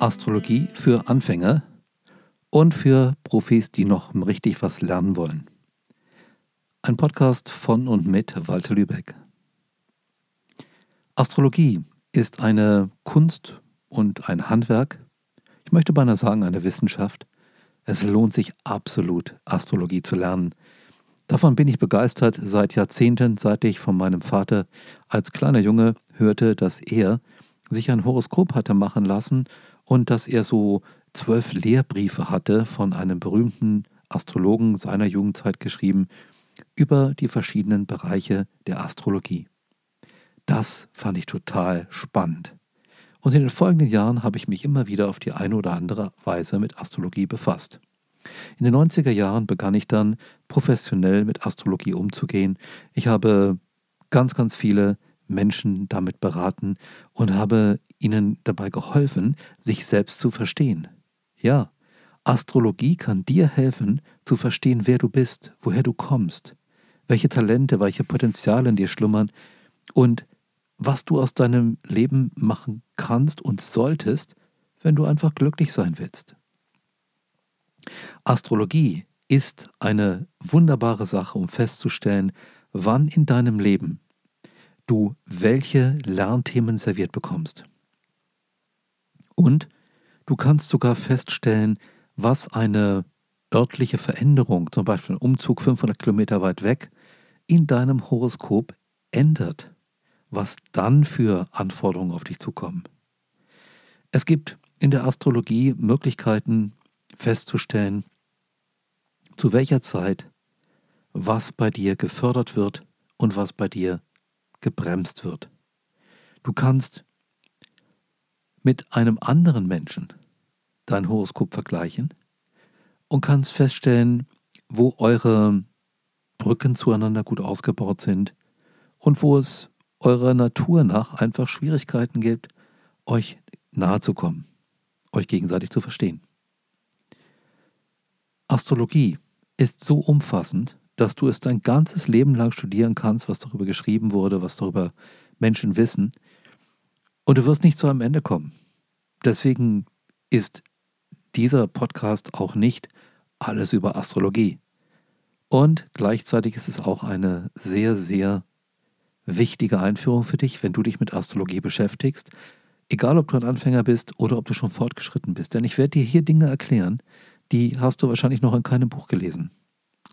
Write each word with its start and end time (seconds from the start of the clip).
Astrologie 0.00 0.68
für 0.74 1.08
Anfänger 1.08 1.64
und 2.50 2.72
für 2.72 3.14
Profis, 3.24 3.72
die 3.72 3.84
noch 3.84 4.14
richtig 4.14 4.62
was 4.62 4.80
lernen 4.80 5.16
wollen. 5.16 5.50
Ein 6.82 6.96
Podcast 6.96 7.48
von 7.48 7.88
und 7.88 8.06
mit 8.06 8.34
Walter 8.46 8.74
Lübeck. 8.74 9.16
Astrologie 11.16 11.82
ist 12.12 12.40
eine 12.40 12.90
Kunst 13.02 13.60
und 13.88 14.28
ein 14.28 14.48
Handwerk. 14.48 15.04
Ich 15.64 15.72
möchte 15.72 15.92
beinahe 15.92 16.16
sagen, 16.16 16.44
eine 16.44 16.62
Wissenschaft. 16.62 17.26
Es 17.84 18.04
lohnt 18.04 18.32
sich 18.32 18.52
absolut, 18.62 19.34
Astrologie 19.44 20.02
zu 20.02 20.14
lernen. 20.14 20.54
Davon 21.26 21.56
bin 21.56 21.66
ich 21.66 21.80
begeistert 21.80 22.38
seit 22.40 22.76
Jahrzehnten, 22.76 23.36
seit 23.36 23.64
ich 23.64 23.80
von 23.80 23.96
meinem 23.96 24.20
Vater 24.20 24.66
als 25.08 25.32
kleiner 25.32 25.58
Junge 25.58 25.94
hörte, 26.14 26.54
dass 26.54 26.80
er 26.80 27.20
sich 27.68 27.90
ein 27.90 28.04
Horoskop 28.04 28.54
hatte 28.54 28.74
machen 28.74 29.04
lassen 29.04 29.46
und 29.88 30.10
dass 30.10 30.28
er 30.28 30.44
so 30.44 30.82
zwölf 31.14 31.54
Lehrbriefe 31.54 32.28
hatte 32.28 32.66
von 32.66 32.92
einem 32.92 33.20
berühmten 33.20 33.84
Astrologen 34.10 34.76
seiner 34.76 35.06
Jugendzeit 35.06 35.60
geschrieben 35.60 36.08
über 36.76 37.14
die 37.18 37.28
verschiedenen 37.28 37.86
Bereiche 37.86 38.46
der 38.66 38.84
Astrologie. 38.84 39.48
Das 40.44 40.88
fand 40.92 41.16
ich 41.16 41.24
total 41.24 41.86
spannend. 41.90 42.54
Und 43.20 43.34
in 43.34 43.40
den 43.40 43.50
folgenden 43.50 43.88
Jahren 43.88 44.22
habe 44.22 44.36
ich 44.36 44.46
mich 44.46 44.62
immer 44.62 44.86
wieder 44.86 45.08
auf 45.08 45.18
die 45.18 45.32
eine 45.32 45.56
oder 45.56 45.72
andere 45.72 46.12
Weise 46.22 46.58
mit 46.58 46.78
Astrologie 46.78 47.26
befasst. 47.26 47.80
In 48.58 48.64
den 48.64 48.74
90er 48.74 49.10
Jahren 49.10 49.46
begann 49.46 49.74
ich 49.74 49.88
dann 49.88 50.16
professionell 50.48 51.24
mit 51.24 51.46
Astrologie 51.46 51.94
umzugehen. 51.94 52.58
Ich 52.92 53.06
habe 53.06 53.58
ganz, 54.10 54.34
ganz 54.34 54.54
viele 54.54 54.98
Menschen 55.26 55.88
damit 55.88 56.20
beraten 56.20 56.76
und 57.12 57.32
habe 57.32 57.80
ihnen 57.98 58.38
dabei 58.44 58.70
geholfen, 58.70 59.36
sich 59.60 59.86
selbst 59.86 60.18
zu 60.18 60.30
verstehen. 60.30 60.88
Ja, 61.36 61.70
Astrologie 62.24 62.96
kann 62.96 63.24
dir 63.24 63.48
helfen, 63.48 64.00
zu 64.24 64.36
verstehen, 64.36 64.86
wer 64.86 64.98
du 64.98 65.08
bist, 65.08 65.54
woher 65.60 65.82
du 65.82 65.92
kommst, 65.92 66.54
welche 67.06 67.28
Talente, 67.28 67.80
welche 67.80 68.04
Potenziale 68.04 68.68
in 68.68 68.76
dir 68.76 68.88
schlummern 68.88 69.30
und 69.94 70.26
was 70.76 71.04
du 71.04 71.20
aus 71.20 71.34
deinem 71.34 71.78
Leben 71.84 72.30
machen 72.34 72.82
kannst 72.96 73.40
und 73.40 73.60
solltest, 73.60 74.36
wenn 74.80 74.94
du 74.94 75.04
einfach 75.04 75.34
glücklich 75.34 75.72
sein 75.72 75.94
willst. 75.98 76.36
Astrologie 78.24 79.06
ist 79.28 79.70
eine 79.80 80.26
wunderbare 80.40 81.06
Sache, 81.06 81.38
um 81.38 81.48
festzustellen, 81.48 82.32
wann 82.72 83.08
in 83.08 83.26
deinem 83.26 83.58
Leben 83.58 84.00
du 84.88 85.14
welche 85.26 85.98
Lernthemen 86.04 86.78
serviert 86.78 87.12
bekommst. 87.12 87.64
Und 89.38 89.68
du 90.26 90.34
kannst 90.34 90.68
sogar 90.68 90.96
feststellen, 90.96 91.78
was 92.16 92.48
eine 92.48 93.04
örtliche 93.54 93.96
Veränderung, 93.96 94.72
zum 94.72 94.84
Beispiel 94.84 95.14
ein 95.14 95.20
Umzug 95.20 95.62
500 95.62 95.96
Kilometer 95.96 96.42
weit 96.42 96.64
weg, 96.64 96.90
in 97.46 97.68
deinem 97.68 98.10
Horoskop 98.10 98.74
ändert, 99.12 99.72
was 100.28 100.56
dann 100.72 101.04
für 101.04 101.46
Anforderungen 101.52 102.10
auf 102.10 102.24
dich 102.24 102.40
zukommen. 102.40 102.82
Es 104.10 104.26
gibt 104.26 104.58
in 104.80 104.90
der 104.90 105.06
Astrologie 105.06 105.72
Möglichkeiten 105.78 106.72
festzustellen, 107.16 108.04
zu 109.36 109.52
welcher 109.52 109.80
Zeit 109.80 110.28
was 111.12 111.52
bei 111.52 111.70
dir 111.70 111.94
gefördert 111.94 112.56
wird 112.56 112.82
und 113.18 113.36
was 113.36 113.52
bei 113.52 113.68
dir 113.68 114.02
gebremst 114.60 115.24
wird. 115.24 115.48
Du 116.42 116.52
kannst 116.52 117.04
mit 118.68 118.92
einem 118.92 119.16
anderen 119.22 119.66
Menschen 119.66 120.08
dein 120.84 121.08
Horoskop 121.08 121.54
vergleichen 121.54 122.12
und 123.08 123.22
kannst 123.22 123.54
feststellen, 123.54 124.26
wo 124.68 124.92
eure 124.98 125.64
Brücken 126.36 126.76
zueinander 126.76 127.24
gut 127.24 127.40
ausgebaut 127.40 128.02
sind 128.02 128.34
und 128.98 129.22
wo 129.22 129.38
es 129.38 129.70
eurer 130.00 130.34
Natur 130.34 130.84
nach 130.84 131.14
einfach 131.14 131.48
Schwierigkeiten 131.48 132.20
gibt, 132.20 132.48
euch 133.06 133.38
nahe 133.70 134.00
zu 134.00 134.12
kommen, 134.12 134.44
euch 135.12 135.28
gegenseitig 135.28 135.70
zu 135.70 135.80
verstehen. 135.80 136.20
Astrologie 138.48 139.16
ist 139.56 139.82
so 139.82 139.98
umfassend, 139.98 140.76
dass 140.96 141.14
du 141.14 141.28
es 141.28 141.40
dein 141.40 141.62
ganzes 141.62 142.06
Leben 142.06 142.34
lang 142.34 142.52
studieren 142.52 142.94
kannst, 142.94 143.30
was 143.30 143.38
darüber 143.38 143.64
geschrieben 143.64 144.12
wurde, 144.12 144.42
was 144.42 144.56
darüber 144.56 144.92
Menschen 145.38 145.76
wissen. 145.76 146.12
Und 147.28 147.36
du 147.36 147.44
wirst 147.44 147.62
nicht 147.62 147.76
zu 147.76 147.86
einem 147.88 148.00
Ende 148.00 148.22
kommen. 148.22 148.54
Deswegen 149.22 149.84
ist 150.30 150.62
dieser 151.36 151.66
Podcast 151.66 152.32
auch 152.32 152.54
nicht 152.54 152.88
alles 153.38 153.74
über 153.74 153.96
Astrologie. 153.96 154.60
Und 155.50 155.90
gleichzeitig 155.92 156.56
ist 156.56 156.68
es 156.68 156.80
auch 156.80 157.04
eine 157.04 157.50
sehr, 157.54 157.96
sehr 157.96 158.44
wichtige 159.26 159.78
Einführung 159.78 160.24
für 160.24 160.38
dich, 160.38 160.62
wenn 160.62 160.72
du 160.72 160.82
dich 160.82 161.00
mit 161.00 161.12
Astrologie 161.12 161.60
beschäftigst. 161.60 162.30
Egal, 162.88 163.18
ob 163.18 163.28
du 163.28 163.36
ein 163.36 163.44
Anfänger 163.44 163.82
bist 163.82 164.18
oder 164.18 164.38
ob 164.38 164.46
du 164.46 164.54
schon 164.54 164.70
fortgeschritten 164.70 165.34
bist. 165.34 165.52
Denn 165.52 165.64
ich 165.64 165.76
werde 165.76 165.90
dir 165.90 166.04
hier 166.04 166.22
Dinge 166.22 166.46
erklären, 166.46 167.02
die 167.52 167.78
hast 167.78 168.02
du 168.02 168.08
wahrscheinlich 168.08 168.40
noch 168.40 168.54
in 168.54 168.62
keinem 168.62 168.88
Buch 168.88 169.06
gelesen. 169.06 169.50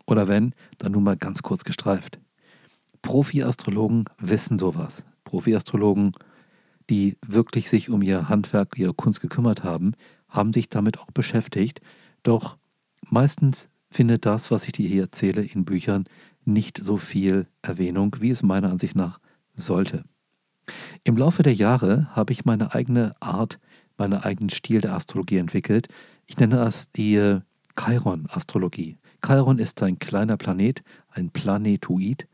Oder 0.06 0.28
wenn, 0.28 0.54
dann 0.76 0.92
nur 0.92 1.00
mal 1.00 1.16
ganz 1.16 1.40
kurz 1.40 1.64
gestreift. 1.64 2.18
Profi-Astrologen 3.00 4.04
wissen 4.18 4.58
sowas. 4.58 5.06
Profi-Astrologen, 5.24 6.12
die 6.90 7.16
wirklich 7.26 7.68
sich 7.68 7.90
um 7.90 8.02
ihr 8.02 8.28
Handwerk, 8.28 8.78
ihre 8.78 8.94
Kunst 8.94 9.20
gekümmert 9.20 9.64
haben, 9.64 9.92
haben 10.28 10.52
sich 10.52 10.68
damit 10.68 10.98
auch 10.98 11.10
beschäftigt. 11.12 11.80
Doch 12.22 12.56
meistens 13.08 13.68
findet 13.90 14.26
das, 14.26 14.50
was 14.50 14.66
ich 14.66 14.72
dir 14.72 14.88
hier 14.88 15.04
erzähle, 15.04 15.42
in 15.42 15.64
Büchern 15.64 16.04
nicht 16.44 16.82
so 16.82 16.96
viel 16.96 17.46
Erwähnung, 17.62 18.16
wie 18.20 18.30
es 18.30 18.42
meiner 18.42 18.70
Ansicht 18.70 18.94
nach 18.94 19.20
sollte. 19.54 20.04
Im 21.04 21.16
Laufe 21.16 21.42
der 21.42 21.54
Jahre 21.54 22.08
habe 22.14 22.32
ich 22.32 22.44
meine 22.44 22.74
eigene 22.74 23.14
Art, 23.20 23.58
meinen 23.96 24.20
eigenen 24.20 24.50
Stil 24.50 24.80
der 24.80 24.94
Astrologie 24.94 25.38
entwickelt. 25.38 25.88
Ich 26.26 26.36
nenne 26.38 26.56
das 26.56 26.90
die 26.90 27.38
Chiron-Astrologie. 27.78 28.96
Chiron 29.24 29.58
ist 29.58 29.82
ein 29.82 29.98
kleiner 29.98 30.36
Planet, 30.36 30.82
ein 31.10 31.30
Planetoid. 31.30 32.26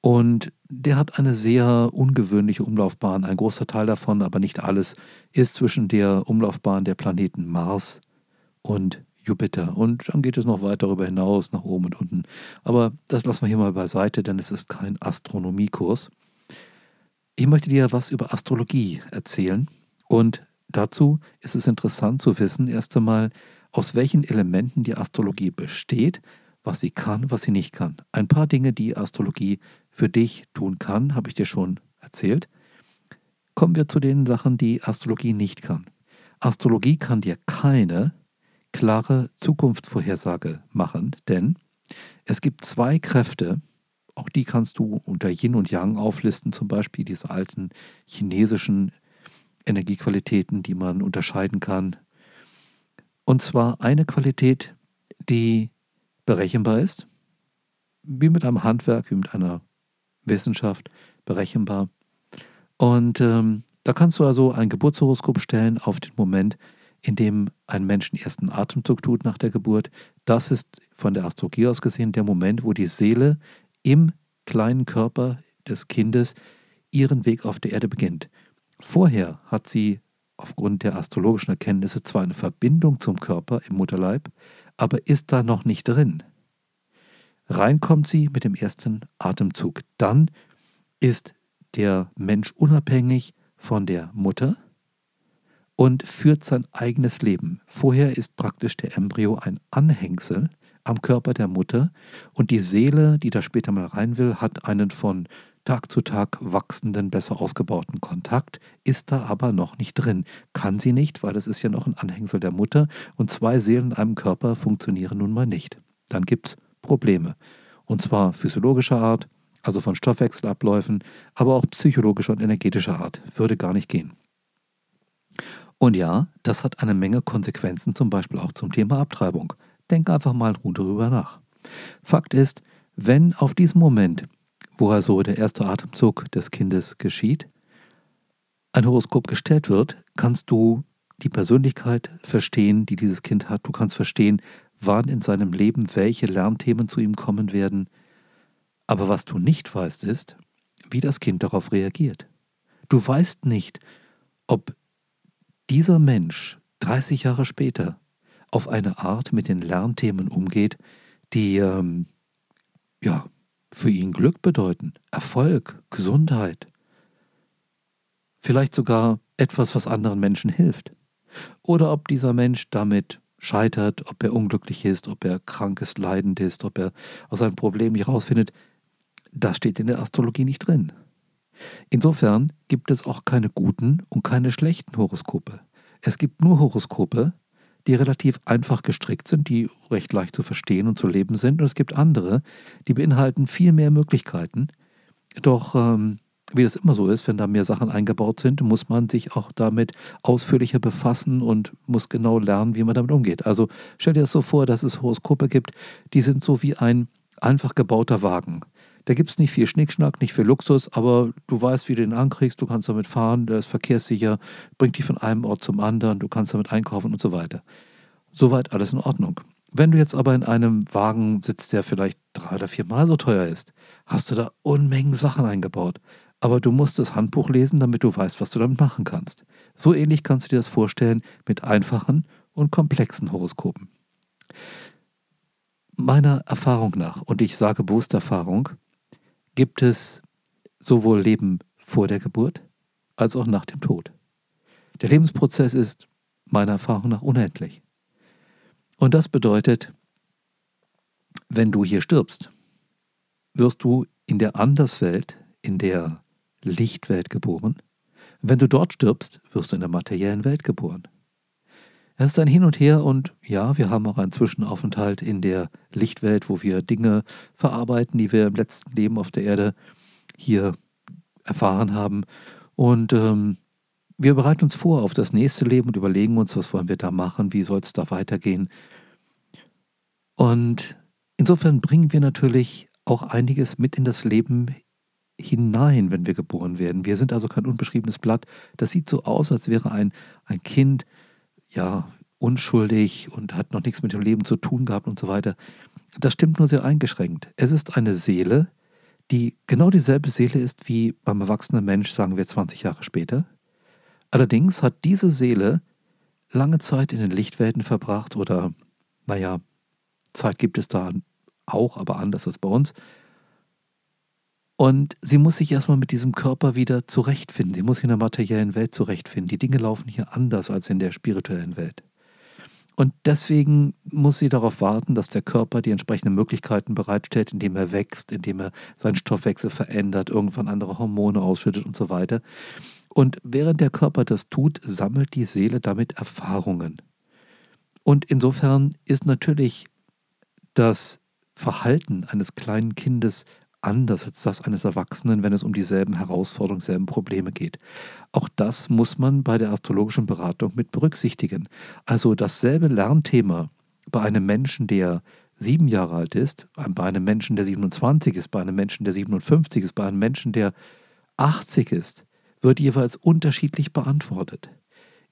Und 0.00 0.52
der 0.68 0.96
hat 0.96 1.18
eine 1.18 1.34
sehr 1.34 1.90
ungewöhnliche 1.92 2.64
Umlaufbahn. 2.64 3.24
Ein 3.24 3.36
großer 3.36 3.66
Teil 3.66 3.86
davon, 3.86 4.22
aber 4.22 4.38
nicht 4.38 4.62
alles, 4.62 4.94
ist 5.32 5.54
zwischen 5.54 5.88
der 5.88 6.28
Umlaufbahn 6.28 6.84
der 6.84 6.94
Planeten 6.94 7.46
Mars 7.46 8.00
und 8.62 9.02
Jupiter. 9.24 9.76
Und 9.76 10.08
dann 10.08 10.22
geht 10.22 10.36
es 10.36 10.44
noch 10.44 10.62
weiter 10.62 10.86
darüber 10.86 11.04
hinaus, 11.06 11.52
nach 11.52 11.64
oben 11.64 11.86
und 11.86 12.00
unten. 12.00 12.22
Aber 12.64 12.92
das 13.08 13.24
lassen 13.24 13.42
wir 13.42 13.48
hier 13.48 13.58
mal 13.58 13.72
beiseite, 13.72 14.22
denn 14.22 14.38
es 14.38 14.50
ist 14.50 14.68
kein 14.68 14.96
Astronomiekurs. 15.00 16.10
Ich 17.36 17.46
möchte 17.46 17.70
dir 17.70 17.92
was 17.92 18.10
über 18.10 18.32
Astrologie 18.32 19.00
erzählen. 19.10 19.68
Und 20.08 20.46
dazu 20.68 21.20
ist 21.40 21.54
es 21.54 21.66
interessant 21.66 22.22
zu 22.22 22.38
wissen, 22.38 22.68
erst 22.68 22.96
einmal, 22.96 23.30
aus 23.70 23.94
welchen 23.94 24.24
Elementen 24.24 24.82
die 24.82 24.96
Astrologie 24.96 25.50
besteht, 25.50 26.22
was 26.68 26.80
sie 26.80 26.90
kann, 26.90 27.30
was 27.30 27.40
sie 27.42 27.50
nicht 27.50 27.72
kann. 27.72 27.96
Ein 28.12 28.28
paar 28.28 28.46
Dinge, 28.46 28.74
die 28.74 28.94
Astrologie 28.94 29.58
für 29.90 30.10
dich 30.10 30.44
tun 30.52 30.78
kann, 30.78 31.14
habe 31.14 31.30
ich 31.30 31.34
dir 31.34 31.46
schon 31.46 31.80
erzählt. 31.98 32.46
Kommen 33.54 33.74
wir 33.74 33.88
zu 33.88 34.00
den 34.00 34.26
Sachen, 34.26 34.58
die 34.58 34.82
Astrologie 34.82 35.32
nicht 35.32 35.62
kann. 35.62 35.86
Astrologie 36.40 36.98
kann 36.98 37.22
dir 37.22 37.38
keine 37.46 38.12
klare 38.70 39.30
Zukunftsvorhersage 39.36 40.62
machen, 40.70 41.16
denn 41.26 41.58
es 42.26 42.42
gibt 42.42 42.66
zwei 42.66 42.98
Kräfte, 42.98 43.62
auch 44.14 44.28
die 44.28 44.44
kannst 44.44 44.78
du 44.78 45.00
unter 45.04 45.30
Yin 45.30 45.54
und 45.54 45.70
Yang 45.70 45.96
auflisten, 45.96 46.52
zum 46.52 46.68
Beispiel 46.68 47.06
diese 47.06 47.30
alten 47.30 47.70
chinesischen 48.04 48.92
Energiequalitäten, 49.64 50.62
die 50.62 50.74
man 50.74 51.00
unterscheiden 51.00 51.60
kann, 51.60 51.96
und 53.24 53.40
zwar 53.40 53.80
eine 53.80 54.04
Qualität, 54.04 54.76
die 55.30 55.70
berechenbar 56.28 56.78
ist, 56.78 57.08
wie 58.02 58.28
mit 58.28 58.44
einem 58.44 58.62
Handwerk, 58.62 59.10
wie 59.10 59.14
mit 59.14 59.34
einer 59.34 59.62
Wissenschaft 60.26 60.90
berechenbar. 61.24 61.88
Und 62.76 63.22
ähm, 63.22 63.62
da 63.82 63.94
kannst 63.94 64.18
du 64.18 64.26
also 64.26 64.52
ein 64.52 64.68
Geburtshoroskop 64.68 65.40
stellen 65.40 65.78
auf 65.78 66.00
den 66.00 66.12
Moment, 66.18 66.58
in 67.00 67.16
dem 67.16 67.48
ein 67.66 67.86
Mensch 67.86 68.10
den 68.10 68.20
ersten 68.20 68.50
Atemzug 68.50 69.00
tut 69.00 69.24
nach 69.24 69.38
der 69.38 69.48
Geburt. 69.48 69.90
Das 70.26 70.50
ist 70.50 70.68
von 70.94 71.14
der 71.14 71.24
Astrologie 71.24 71.66
aus 71.66 71.80
gesehen 71.80 72.12
der 72.12 72.24
Moment, 72.24 72.62
wo 72.62 72.74
die 72.74 72.88
Seele 72.88 73.38
im 73.82 74.12
kleinen 74.44 74.84
Körper 74.84 75.38
des 75.66 75.88
Kindes 75.88 76.34
ihren 76.90 77.24
Weg 77.24 77.46
auf 77.46 77.58
der 77.58 77.72
Erde 77.72 77.88
beginnt. 77.88 78.28
Vorher 78.80 79.40
hat 79.46 79.66
sie 79.66 80.00
aufgrund 80.36 80.82
der 80.82 80.94
astrologischen 80.94 81.52
Erkenntnisse 81.52 82.02
zwar 82.02 82.22
eine 82.22 82.34
Verbindung 82.34 83.00
zum 83.00 83.18
Körper 83.18 83.62
im 83.66 83.76
Mutterleib, 83.76 84.28
aber 84.78 85.06
ist 85.06 85.32
da 85.32 85.42
noch 85.42 85.66
nicht 85.66 85.86
drin. 85.86 86.22
Reinkommt 87.50 88.08
sie 88.08 88.30
mit 88.32 88.44
dem 88.44 88.54
ersten 88.54 89.00
Atemzug. 89.18 89.80
Dann 89.98 90.30
ist 91.00 91.34
der 91.74 92.10
Mensch 92.16 92.52
unabhängig 92.52 93.34
von 93.56 93.84
der 93.84 94.10
Mutter 94.14 94.56
und 95.76 96.06
führt 96.06 96.44
sein 96.44 96.66
eigenes 96.72 97.20
Leben. 97.22 97.60
Vorher 97.66 98.16
ist 98.16 98.36
praktisch 98.36 98.76
der 98.76 98.96
Embryo 98.96 99.36
ein 99.36 99.60
Anhängsel 99.70 100.48
am 100.84 101.02
Körper 101.02 101.34
der 101.34 101.48
Mutter 101.48 101.92
und 102.32 102.50
die 102.50 102.60
Seele, 102.60 103.18
die 103.18 103.30
da 103.30 103.42
später 103.42 103.72
mal 103.72 103.86
rein 103.86 104.16
will, 104.16 104.36
hat 104.36 104.64
einen 104.64 104.90
von 104.90 105.28
Tag 105.68 105.92
zu 105.92 106.00
Tag 106.00 106.38
wachsenden, 106.40 107.10
besser 107.10 107.42
ausgebauten 107.42 108.00
Kontakt, 108.00 108.58
ist 108.84 109.12
da 109.12 109.26
aber 109.26 109.52
noch 109.52 109.76
nicht 109.76 109.92
drin. 109.92 110.24
Kann 110.54 110.78
sie 110.78 110.94
nicht, 110.94 111.22
weil 111.22 111.36
es 111.36 111.46
ist 111.46 111.60
ja 111.60 111.68
noch 111.68 111.86
ein 111.86 111.92
Anhängsel 111.92 112.40
der 112.40 112.52
Mutter 112.52 112.88
und 113.16 113.30
zwei 113.30 113.58
Seelen 113.58 113.90
in 113.90 113.92
einem 113.92 114.14
Körper 114.14 114.56
funktionieren 114.56 115.18
nun 115.18 115.30
mal 115.30 115.44
nicht. 115.44 115.78
Dann 116.08 116.24
gibt 116.24 116.48
es 116.48 116.56
Probleme. 116.80 117.36
Und 117.84 118.00
zwar 118.00 118.32
physiologischer 118.32 118.98
Art, 118.98 119.28
also 119.62 119.82
von 119.82 119.94
Stoffwechselabläufen, 119.94 121.04
aber 121.34 121.54
auch 121.54 121.66
psychologischer 121.70 122.32
und 122.32 122.40
energetischer 122.40 122.98
Art. 122.98 123.20
Würde 123.36 123.58
gar 123.58 123.74
nicht 123.74 123.90
gehen. 123.90 124.14
Und 125.76 125.96
ja, 125.96 126.28
das 126.44 126.64
hat 126.64 126.82
eine 126.82 126.94
Menge 126.94 127.20
Konsequenzen, 127.20 127.94
zum 127.94 128.08
Beispiel 128.08 128.38
auch 128.38 128.52
zum 128.52 128.72
Thema 128.72 129.00
Abtreibung. 129.00 129.52
Denk 129.90 130.08
einfach 130.08 130.32
mal 130.32 130.54
darüber 130.64 131.10
nach. 131.10 131.40
Fakt 132.02 132.32
ist, 132.32 132.62
wenn 132.96 133.34
auf 133.34 133.52
diesem 133.52 133.80
Moment, 133.80 134.26
wo 134.78 134.90
also 134.90 135.22
der 135.22 135.38
erste 135.38 135.66
Atemzug 135.66 136.30
des 136.32 136.50
Kindes 136.50 136.98
geschieht, 136.98 137.46
ein 138.72 138.86
Horoskop 138.86 139.26
gestellt 139.26 139.68
wird, 139.68 139.96
kannst 140.16 140.50
du 140.50 140.84
die 141.22 141.28
Persönlichkeit 141.28 142.10
verstehen, 142.22 142.86
die 142.86 142.96
dieses 142.96 143.22
Kind 143.22 143.48
hat. 143.48 143.66
Du 143.66 143.72
kannst 143.72 143.96
verstehen, 143.96 144.40
wann 144.80 145.08
in 145.08 145.20
seinem 145.20 145.52
Leben 145.52 145.86
welche 145.94 146.26
Lernthemen 146.26 146.88
zu 146.88 147.00
ihm 147.00 147.16
kommen 147.16 147.52
werden. 147.52 147.88
Aber 148.86 149.08
was 149.08 149.24
du 149.24 149.38
nicht 149.38 149.74
weißt, 149.74 150.04
ist, 150.04 150.36
wie 150.90 151.00
das 151.00 151.20
Kind 151.20 151.42
darauf 151.42 151.72
reagiert. 151.72 152.28
Du 152.88 153.04
weißt 153.04 153.44
nicht, 153.44 153.80
ob 154.46 154.74
dieser 155.68 155.98
Mensch 155.98 156.58
30 156.80 157.24
Jahre 157.24 157.44
später 157.44 157.98
auf 158.50 158.68
eine 158.68 158.98
Art 158.98 159.32
mit 159.32 159.48
den 159.48 159.60
Lernthemen 159.60 160.28
umgeht, 160.28 160.78
die 161.34 161.58
ähm, 161.58 162.06
ja, 163.02 163.26
für 163.72 163.90
ihn 163.90 164.12
Glück 164.12 164.42
bedeuten, 164.42 164.94
Erfolg, 165.10 165.82
Gesundheit, 165.90 166.66
vielleicht 168.40 168.74
sogar 168.74 169.20
etwas, 169.36 169.74
was 169.74 169.86
anderen 169.86 170.20
Menschen 170.20 170.50
hilft. 170.50 170.92
Oder 171.62 171.92
ob 171.92 172.08
dieser 172.08 172.32
Mensch 172.32 172.68
damit 172.70 173.20
scheitert, 173.38 174.08
ob 174.10 174.22
er 174.22 174.32
unglücklich 174.32 174.84
ist, 174.84 175.08
ob 175.08 175.24
er 175.24 175.38
krank 175.38 175.80
ist, 175.80 175.98
leidend 175.98 176.40
ist, 176.40 176.64
ob 176.64 176.78
er 176.78 176.92
aus 177.28 177.38
seinem 177.38 177.54
Problem 177.54 177.92
nicht 177.92 178.08
rausfindet, 178.08 178.52
das 179.32 179.56
steht 179.56 179.78
in 179.78 179.86
der 179.86 180.00
Astrologie 180.00 180.44
nicht 180.44 180.66
drin. 180.66 180.92
Insofern 181.90 182.52
gibt 182.68 182.90
es 182.90 183.04
auch 183.04 183.24
keine 183.24 183.50
guten 183.50 184.02
und 184.08 184.22
keine 184.22 184.52
schlechten 184.52 184.96
Horoskope. 184.96 185.60
Es 186.00 186.18
gibt 186.18 186.42
nur 186.42 186.58
Horoskope, 186.58 187.32
die 187.88 187.94
relativ 187.94 188.38
einfach 188.44 188.82
gestrickt 188.82 189.26
sind, 189.26 189.48
die 189.48 189.68
recht 189.90 190.12
leicht 190.12 190.36
zu 190.36 190.42
verstehen 190.42 190.86
und 190.86 190.98
zu 190.98 191.08
leben 191.08 191.36
sind. 191.36 191.60
Und 191.60 191.66
es 191.66 191.74
gibt 191.74 191.96
andere, 191.96 192.42
die 192.86 192.94
beinhalten 192.94 193.46
viel 193.46 193.72
mehr 193.72 193.90
Möglichkeiten. 193.90 194.68
Doch 195.42 195.74
ähm, 195.74 196.18
wie 196.52 196.64
das 196.64 196.76
immer 196.76 196.94
so 196.94 197.08
ist, 197.08 197.26
wenn 197.26 197.38
da 197.38 197.46
mehr 197.46 197.64
Sachen 197.64 197.90
eingebaut 197.90 198.40
sind, 198.40 198.60
muss 198.60 198.88
man 198.88 199.08
sich 199.08 199.32
auch 199.36 199.52
damit 199.52 199.92
ausführlicher 200.22 200.78
befassen 200.78 201.42
und 201.42 201.72
muss 201.86 202.08
genau 202.08 202.38
lernen, 202.38 202.74
wie 202.74 202.84
man 202.84 202.94
damit 202.94 203.10
umgeht. 203.10 203.46
Also 203.46 203.68
stell 203.98 204.12
dir 204.12 204.20
das 204.20 204.32
so 204.32 204.42
vor, 204.42 204.66
dass 204.66 204.82
es 204.82 205.02
Horoskope 205.02 205.48
gibt, 205.48 205.72
die 206.12 206.20
sind 206.20 206.44
so 206.44 206.62
wie 206.62 206.76
ein 206.76 207.08
einfach 207.40 207.74
gebauter 207.74 208.22
Wagen. 208.22 208.60
Da 209.08 209.14
gibt 209.14 209.30
es 209.30 209.38
nicht 209.38 209.52
viel 209.52 209.66
Schnickschnack, 209.66 210.20
nicht 210.20 210.34
viel 210.34 210.44
Luxus, 210.44 210.92
aber 210.92 211.32
du 211.46 211.62
weißt, 211.62 211.88
wie 211.88 211.94
du 211.94 212.02
den 212.02 212.12
ankriegst, 212.12 212.60
du 212.60 212.66
kannst 212.66 212.90
damit 212.90 213.06
fahren, 213.06 213.46
der 213.46 213.60
ist 213.60 213.64
verkehrssicher, 213.64 214.38
bringt 214.76 214.98
dich 214.98 215.06
von 215.06 215.16
einem 215.16 215.46
Ort 215.46 215.64
zum 215.64 215.80
anderen, 215.80 216.18
du 216.18 216.28
kannst 216.28 216.52
damit 216.52 216.70
einkaufen 216.72 217.14
und 217.14 217.18
so 217.18 217.32
weiter. 217.32 217.62
Soweit 218.30 218.74
alles 218.74 218.92
in 218.92 218.98
Ordnung. 218.98 219.40
Wenn 219.72 219.92
du 219.92 219.96
jetzt 219.96 220.14
aber 220.14 220.34
in 220.34 220.42
einem 220.42 220.82
Wagen 220.92 221.40
sitzt, 221.40 221.72
der 221.72 221.84
vielleicht 221.84 222.18
drei 222.34 222.56
oder 222.56 222.68
viermal 222.68 223.06
so 223.06 223.16
teuer 223.16 223.46
ist, 223.46 223.72
hast 224.04 224.30
du 224.30 224.34
da 224.34 224.50
Unmengen 224.60 225.14
Sachen 225.14 225.46
eingebaut. 225.46 226.02
Aber 226.40 226.60
du 226.60 226.70
musst 226.70 226.98
das 226.98 227.14
Handbuch 227.14 227.48
lesen, 227.48 227.80
damit 227.80 228.04
du 228.04 228.14
weißt, 228.14 228.42
was 228.42 228.50
du 228.50 228.58
damit 228.58 228.78
machen 228.78 229.06
kannst. 229.06 229.42
So 229.74 229.94
ähnlich 229.94 230.22
kannst 230.22 230.44
du 230.44 230.50
dir 230.50 230.58
das 230.58 230.68
vorstellen 230.68 231.22
mit 231.46 231.64
einfachen 231.64 232.26
und 232.52 232.72
komplexen 232.72 233.32
Horoskopen. 233.32 233.88
Meiner 235.96 236.42
Erfahrung 236.44 236.92
nach, 236.94 237.22
und 237.22 237.40
ich 237.40 237.56
sage 237.56 237.82
bewusst 237.82 238.12
Erfahrung, 238.12 238.68
gibt 239.58 239.82
es 239.82 240.22
sowohl 240.78 241.20
Leben 241.20 241.58
vor 241.78 242.06
der 242.06 242.20
Geburt 242.20 242.62
als 243.16 243.34
auch 243.34 243.46
nach 243.46 243.64
dem 243.64 243.80
Tod. 243.80 244.12
Der 245.00 245.08
Lebensprozess 245.08 245.74
ist 245.74 246.06
meiner 246.44 246.70
Erfahrung 246.70 247.08
nach 247.08 247.22
unendlich. 247.22 247.82
Und 248.98 249.14
das 249.14 249.28
bedeutet, 249.28 249.92
wenn 251.48 251.72
du 251.72 251.84
hier 251.84 252.02
stirbst, 252.02 252.52
wirst 253.52 253.82
du 253.82 254.06
in 254.26 254.38
der 254.38 254.54
Anderswelt, 254.54 255.36
in 255.60 255.78
der 255.78 256.22
Lichtwelt 256.62 257.28
geboren. 257.28 257.82
Wenn 258.40 258.60
du 258.60 258.68
dort 258.68 258.92
stirbst, 258.92 259.40
wirst 259.50 259.72
du 259.72 259.76
in 259.76 259.80
der 259.80 259.88
materiellen 259.88 260.44
Welt 260.44 260.62
geboren. 260.62 261.08
Es 262.20 262.32
ist 262.32 262.38
ein 262.40 262.48
Hin 262.48 262.64
und 262.64 262.80
Her 262.80 263.04
und 263.04 263.32
ja, 263.46 263.78
wir 263.78 263.90
haben 263.90 264.04
auch 264.08 264.18
einen 264.18 264.32
Zwischenaufenthalt 264.32 265.22
in 265.22 265.40
der 265.40 265.70
Lichtwelt, 265.92 266.48
wo 266.48 266.62
wir 266.62 266.82
Dinge 266.82 267.22
verarbeiten, 267.54 268.18
die 268.18 268.32
wir 268.32 268.48
im 268.48 268.54
letzten 268.54 268.90
Leben 268.90 269.18
auf 269.18 269.30
der 269.30 269.44
Erde 269.44 269.72
hier 270.36 270.74
erfahren 271.44 271.94
haben. 271.94 272.24
Und 272.74 273.12
ähm, 273.12 273.58
wir 274.16 274.34
bereiten 274.34 274.64
uns 274.64 274.74
vor 274.74 275.04
auf 275.04 275.14
das 275.14 275.32
nächste 275.32 275.64
Leben 275.64 275.86
und 275.86 275.96
überlegen 275.96 276.38
uns, 276.38 276.56
was 276.56 276.72
wollen 276.72 276.88
wir 276.88 276.96
da 276.96 277.12
machen, 277.12 277.52
wie 277.52 277.62
soll 277.62 277.78
es 277.84 277.92
da 277.92 278.10
weitergehen. 278.10 278.68
Und 280.34 280.96
insofern 281.36 281.80
bringen 281.80 282.12
wir 282.12 282.18
natürlich 282.18 282.88
auch 283.04 283.22
einiges 283.22 283.78
mit 283.78 283.96
in 283.96 284.04
das 284.04 284.24
Leben 284.24 284.74
hinein, 285.40 286.10
wenn 286.10 286.26
wir 286.26 286.34
geboren 286.34 286.80
werden. 286.80 287.04
Wir 287.04 287.16
sind 287.16 287.32
also 287.32 287.46
kein 287.46 287.64
unbeschriebenes 287.64 288.18
Blatt. 288.18 288.44
Das 288.76 288.90
sieht 288.90 289.08
so 289.08 289.22
aus, 289.22 289.52
als 289.52 289.68
wäre 289.68 289.92
ein, 289.92 290.12
ein 290.46 290.60
Kind 290.64 291.06
ja, 291.70 292.08
unschuldig 292.38 293.30
und 293.32 293.54
hat 293.54 293.72
noch 293.72 293.82
nichts 293.82 294.02
mit 294.02 294.12
dem 294.12 294.20
Leben 294.20 294.44
zu 294.44 294.56
tun 294.56 294.84
gehabt 294.84 295.06
und 295.06 295.18
so 295.18 295.28
weiter. 295.28 295.56
Das 296.18 296.32
stimmt 296.32 296.58
nur 296.58 296.68
sehr 296.68 296.84
eingeschränkt. 296.84 297.48
Es 297.56 297.72
ist 297.72 297.96
eine 297.96 298.14
Seele, 298.14 298.68
die 299.30 299.56
genau 299.66 299.90
dieselbe 299.90 300.30
Seele 300.30 300.58
ist 300.58 300.88
wie 300.88 301.12
beim 301.24 301.40
erwachsenen 301.40 301.84
Mensch, 301.84 302.10
sagen 302.12 302.36
wir 302.36 302.46
20 302.46 302.82
Jahre 302.82 303.04
später. 303.04 303.44
Allerdings 304.30 304.82
hat 304.82 305.04
diese 305.04 305.30
Seele 305.30 305.82
lange 306.50 306.78
Zeit 306.78 307.12
in 307.12 307.18
den 307.18 307.30
Lichtwelten 307.30 307.82
verbracht 307.82 308.36
oder, 308.36 308.72
naja, 309.26 309.58
Zeit 310.32 310.58
gibt 310.58 310.78
es 310.78 310.88
da 310.88 311.10
auch, 311.66 311.96
aber 311.96 312.16
anders 312.16 312.46
als 312.46 312.58
bei 312.58 312.68
uns. 312.68 312.92
Und 314.80 315.16
sie 315.22 315.38
muss 315.38 315.56
sich 315.56 315.72
erstmal 315.72 315.96
mit 315.96 316.12
diesem 316.12 316.30
Körper 316.30 316.76
wieder 316.76 317.04
zurechtfinden. 317.08 317.74
Sie 317.74 317.82
muss 317.82 317.96
sich 317.96 318.04
in 318.04 318.10
der 318.10 318.16
materiellen 318.16 318.76
Welt 318.76 318.94
zurechtfinden. 318.94 319.48
Die 319.48 319.58
Dinge 319.58 319.78
laufen 319.78 320.08
hier 320.08 320.32
anders 320.32 320.70
als 320.70 320.88
in 320.88 321.00
der 321.00 321.10
spirituellen 321.10 321.76
Welt. 321.76 322.04
Und 322.94 323.12
deswegen 323.24 323.94
muss 324.04 324.38
sie 324.38 324.48
darauf 324.48 324.80
warten, 324.80 325.16
dass 325.16 325.28
der 325.28 325.42
Körper 325.42 325.82
die 325.82 325.90
entsprechenden 325.90 326.36
Möglichkeiten 326.36 326.94
bereitstellt, 326.94 327.52
indem 327.52 327.74
er 327.74 327.90
wächst, 327.90 328.30
indem 328.30 328.60
er 328.60 328.72
seinen 328.96 329.16
Stoffwechsel 329.16 329.68
verändert, 329.68 330.30
irgendwann 330.30 330.68
andere 330.68 330.96
Hormone 331.00 331.40
ausschüttet 331.40 331.84
und 331.84 331.96
so 331.96 332.08
weiter. 332.08 332.40
Und 333.08 333.38
während 333.42 333.80
der 333.80 333.90
Körper 333.90 334.24
das 334.24 334.48
tut, 334.48 334.78
sammelt 334.84 335.34
die 335.34 335.44
Seele 335.44 335.80
damit 335.80 336.18
Erfahrungen. 336.18 337.02
Und 338.04 338.26
insofern 338.26 338.94
ist 339.06 339.26
natürlich 339.26 339.86
das 340.74 341.18
Verhalten 341.56 342.22
eines 342.28 342.54
kleinen 342.54 342.94
Kindes 342.94 343.44
anders 343.80 344.24
als 344.24 344.42
das 344.42 344.60
eines 344.62 344.84
Erwachsenen, 344.84 345.42
wenn 345.42 345.52
es 345.52 345.62
um 345.62 345.72
dieselben 345.72 346.14
Herausforderungen, 346.14 346.80
dieselben 346.80 347.06
Probleme 347.06 347.52
geht. 347.52 347.78
Auch 348.32 348.48
das 348.56 348.88
muss 348.88 349.18
man 349.18 349.42
bei 349.42 349.58
der 349.58 349.70
astrologischen 349.70 350.26
Beratung 350.26 350.72
mit 350.74 350.90
berücksichtigen. 350.90 351.68
Also 352.04 352.34
dasselbe 352.34 352.88
Lernthema 352.88 353.70
bei 354.10 354.20
einem 354.20 354.46
Menschen, 354.46 354.86
der 354.86 355.22
sieben 355.58 355.88
Jahre 355.88 356.16
alt 356.16 356.34
ist, 356.34 356.68
bei 356.74 357.04
einem 357.04 357.24
Menschen, 357.24 357.56
der 357.56 357.64
27 357.64 358.36
ist, 358.36 358.48
bei 358.48 358.60
einem 358.60 358.74
Menschen, 358.74 359.04
der 359.04 359.14
57 359.14 359.84
ist, 359.84 359.94
bei 359.94 360.06
einem 360.06 360.18
Menschen, 360.18 360.52
der 360.52 360.72
80 361.36 361.92
ist, 361.92 362.24
wird 362.60 362.80
jeweils 362.80 363.16
unterschiedlich 363.16 363.92
beantwortet. 363.92 364.70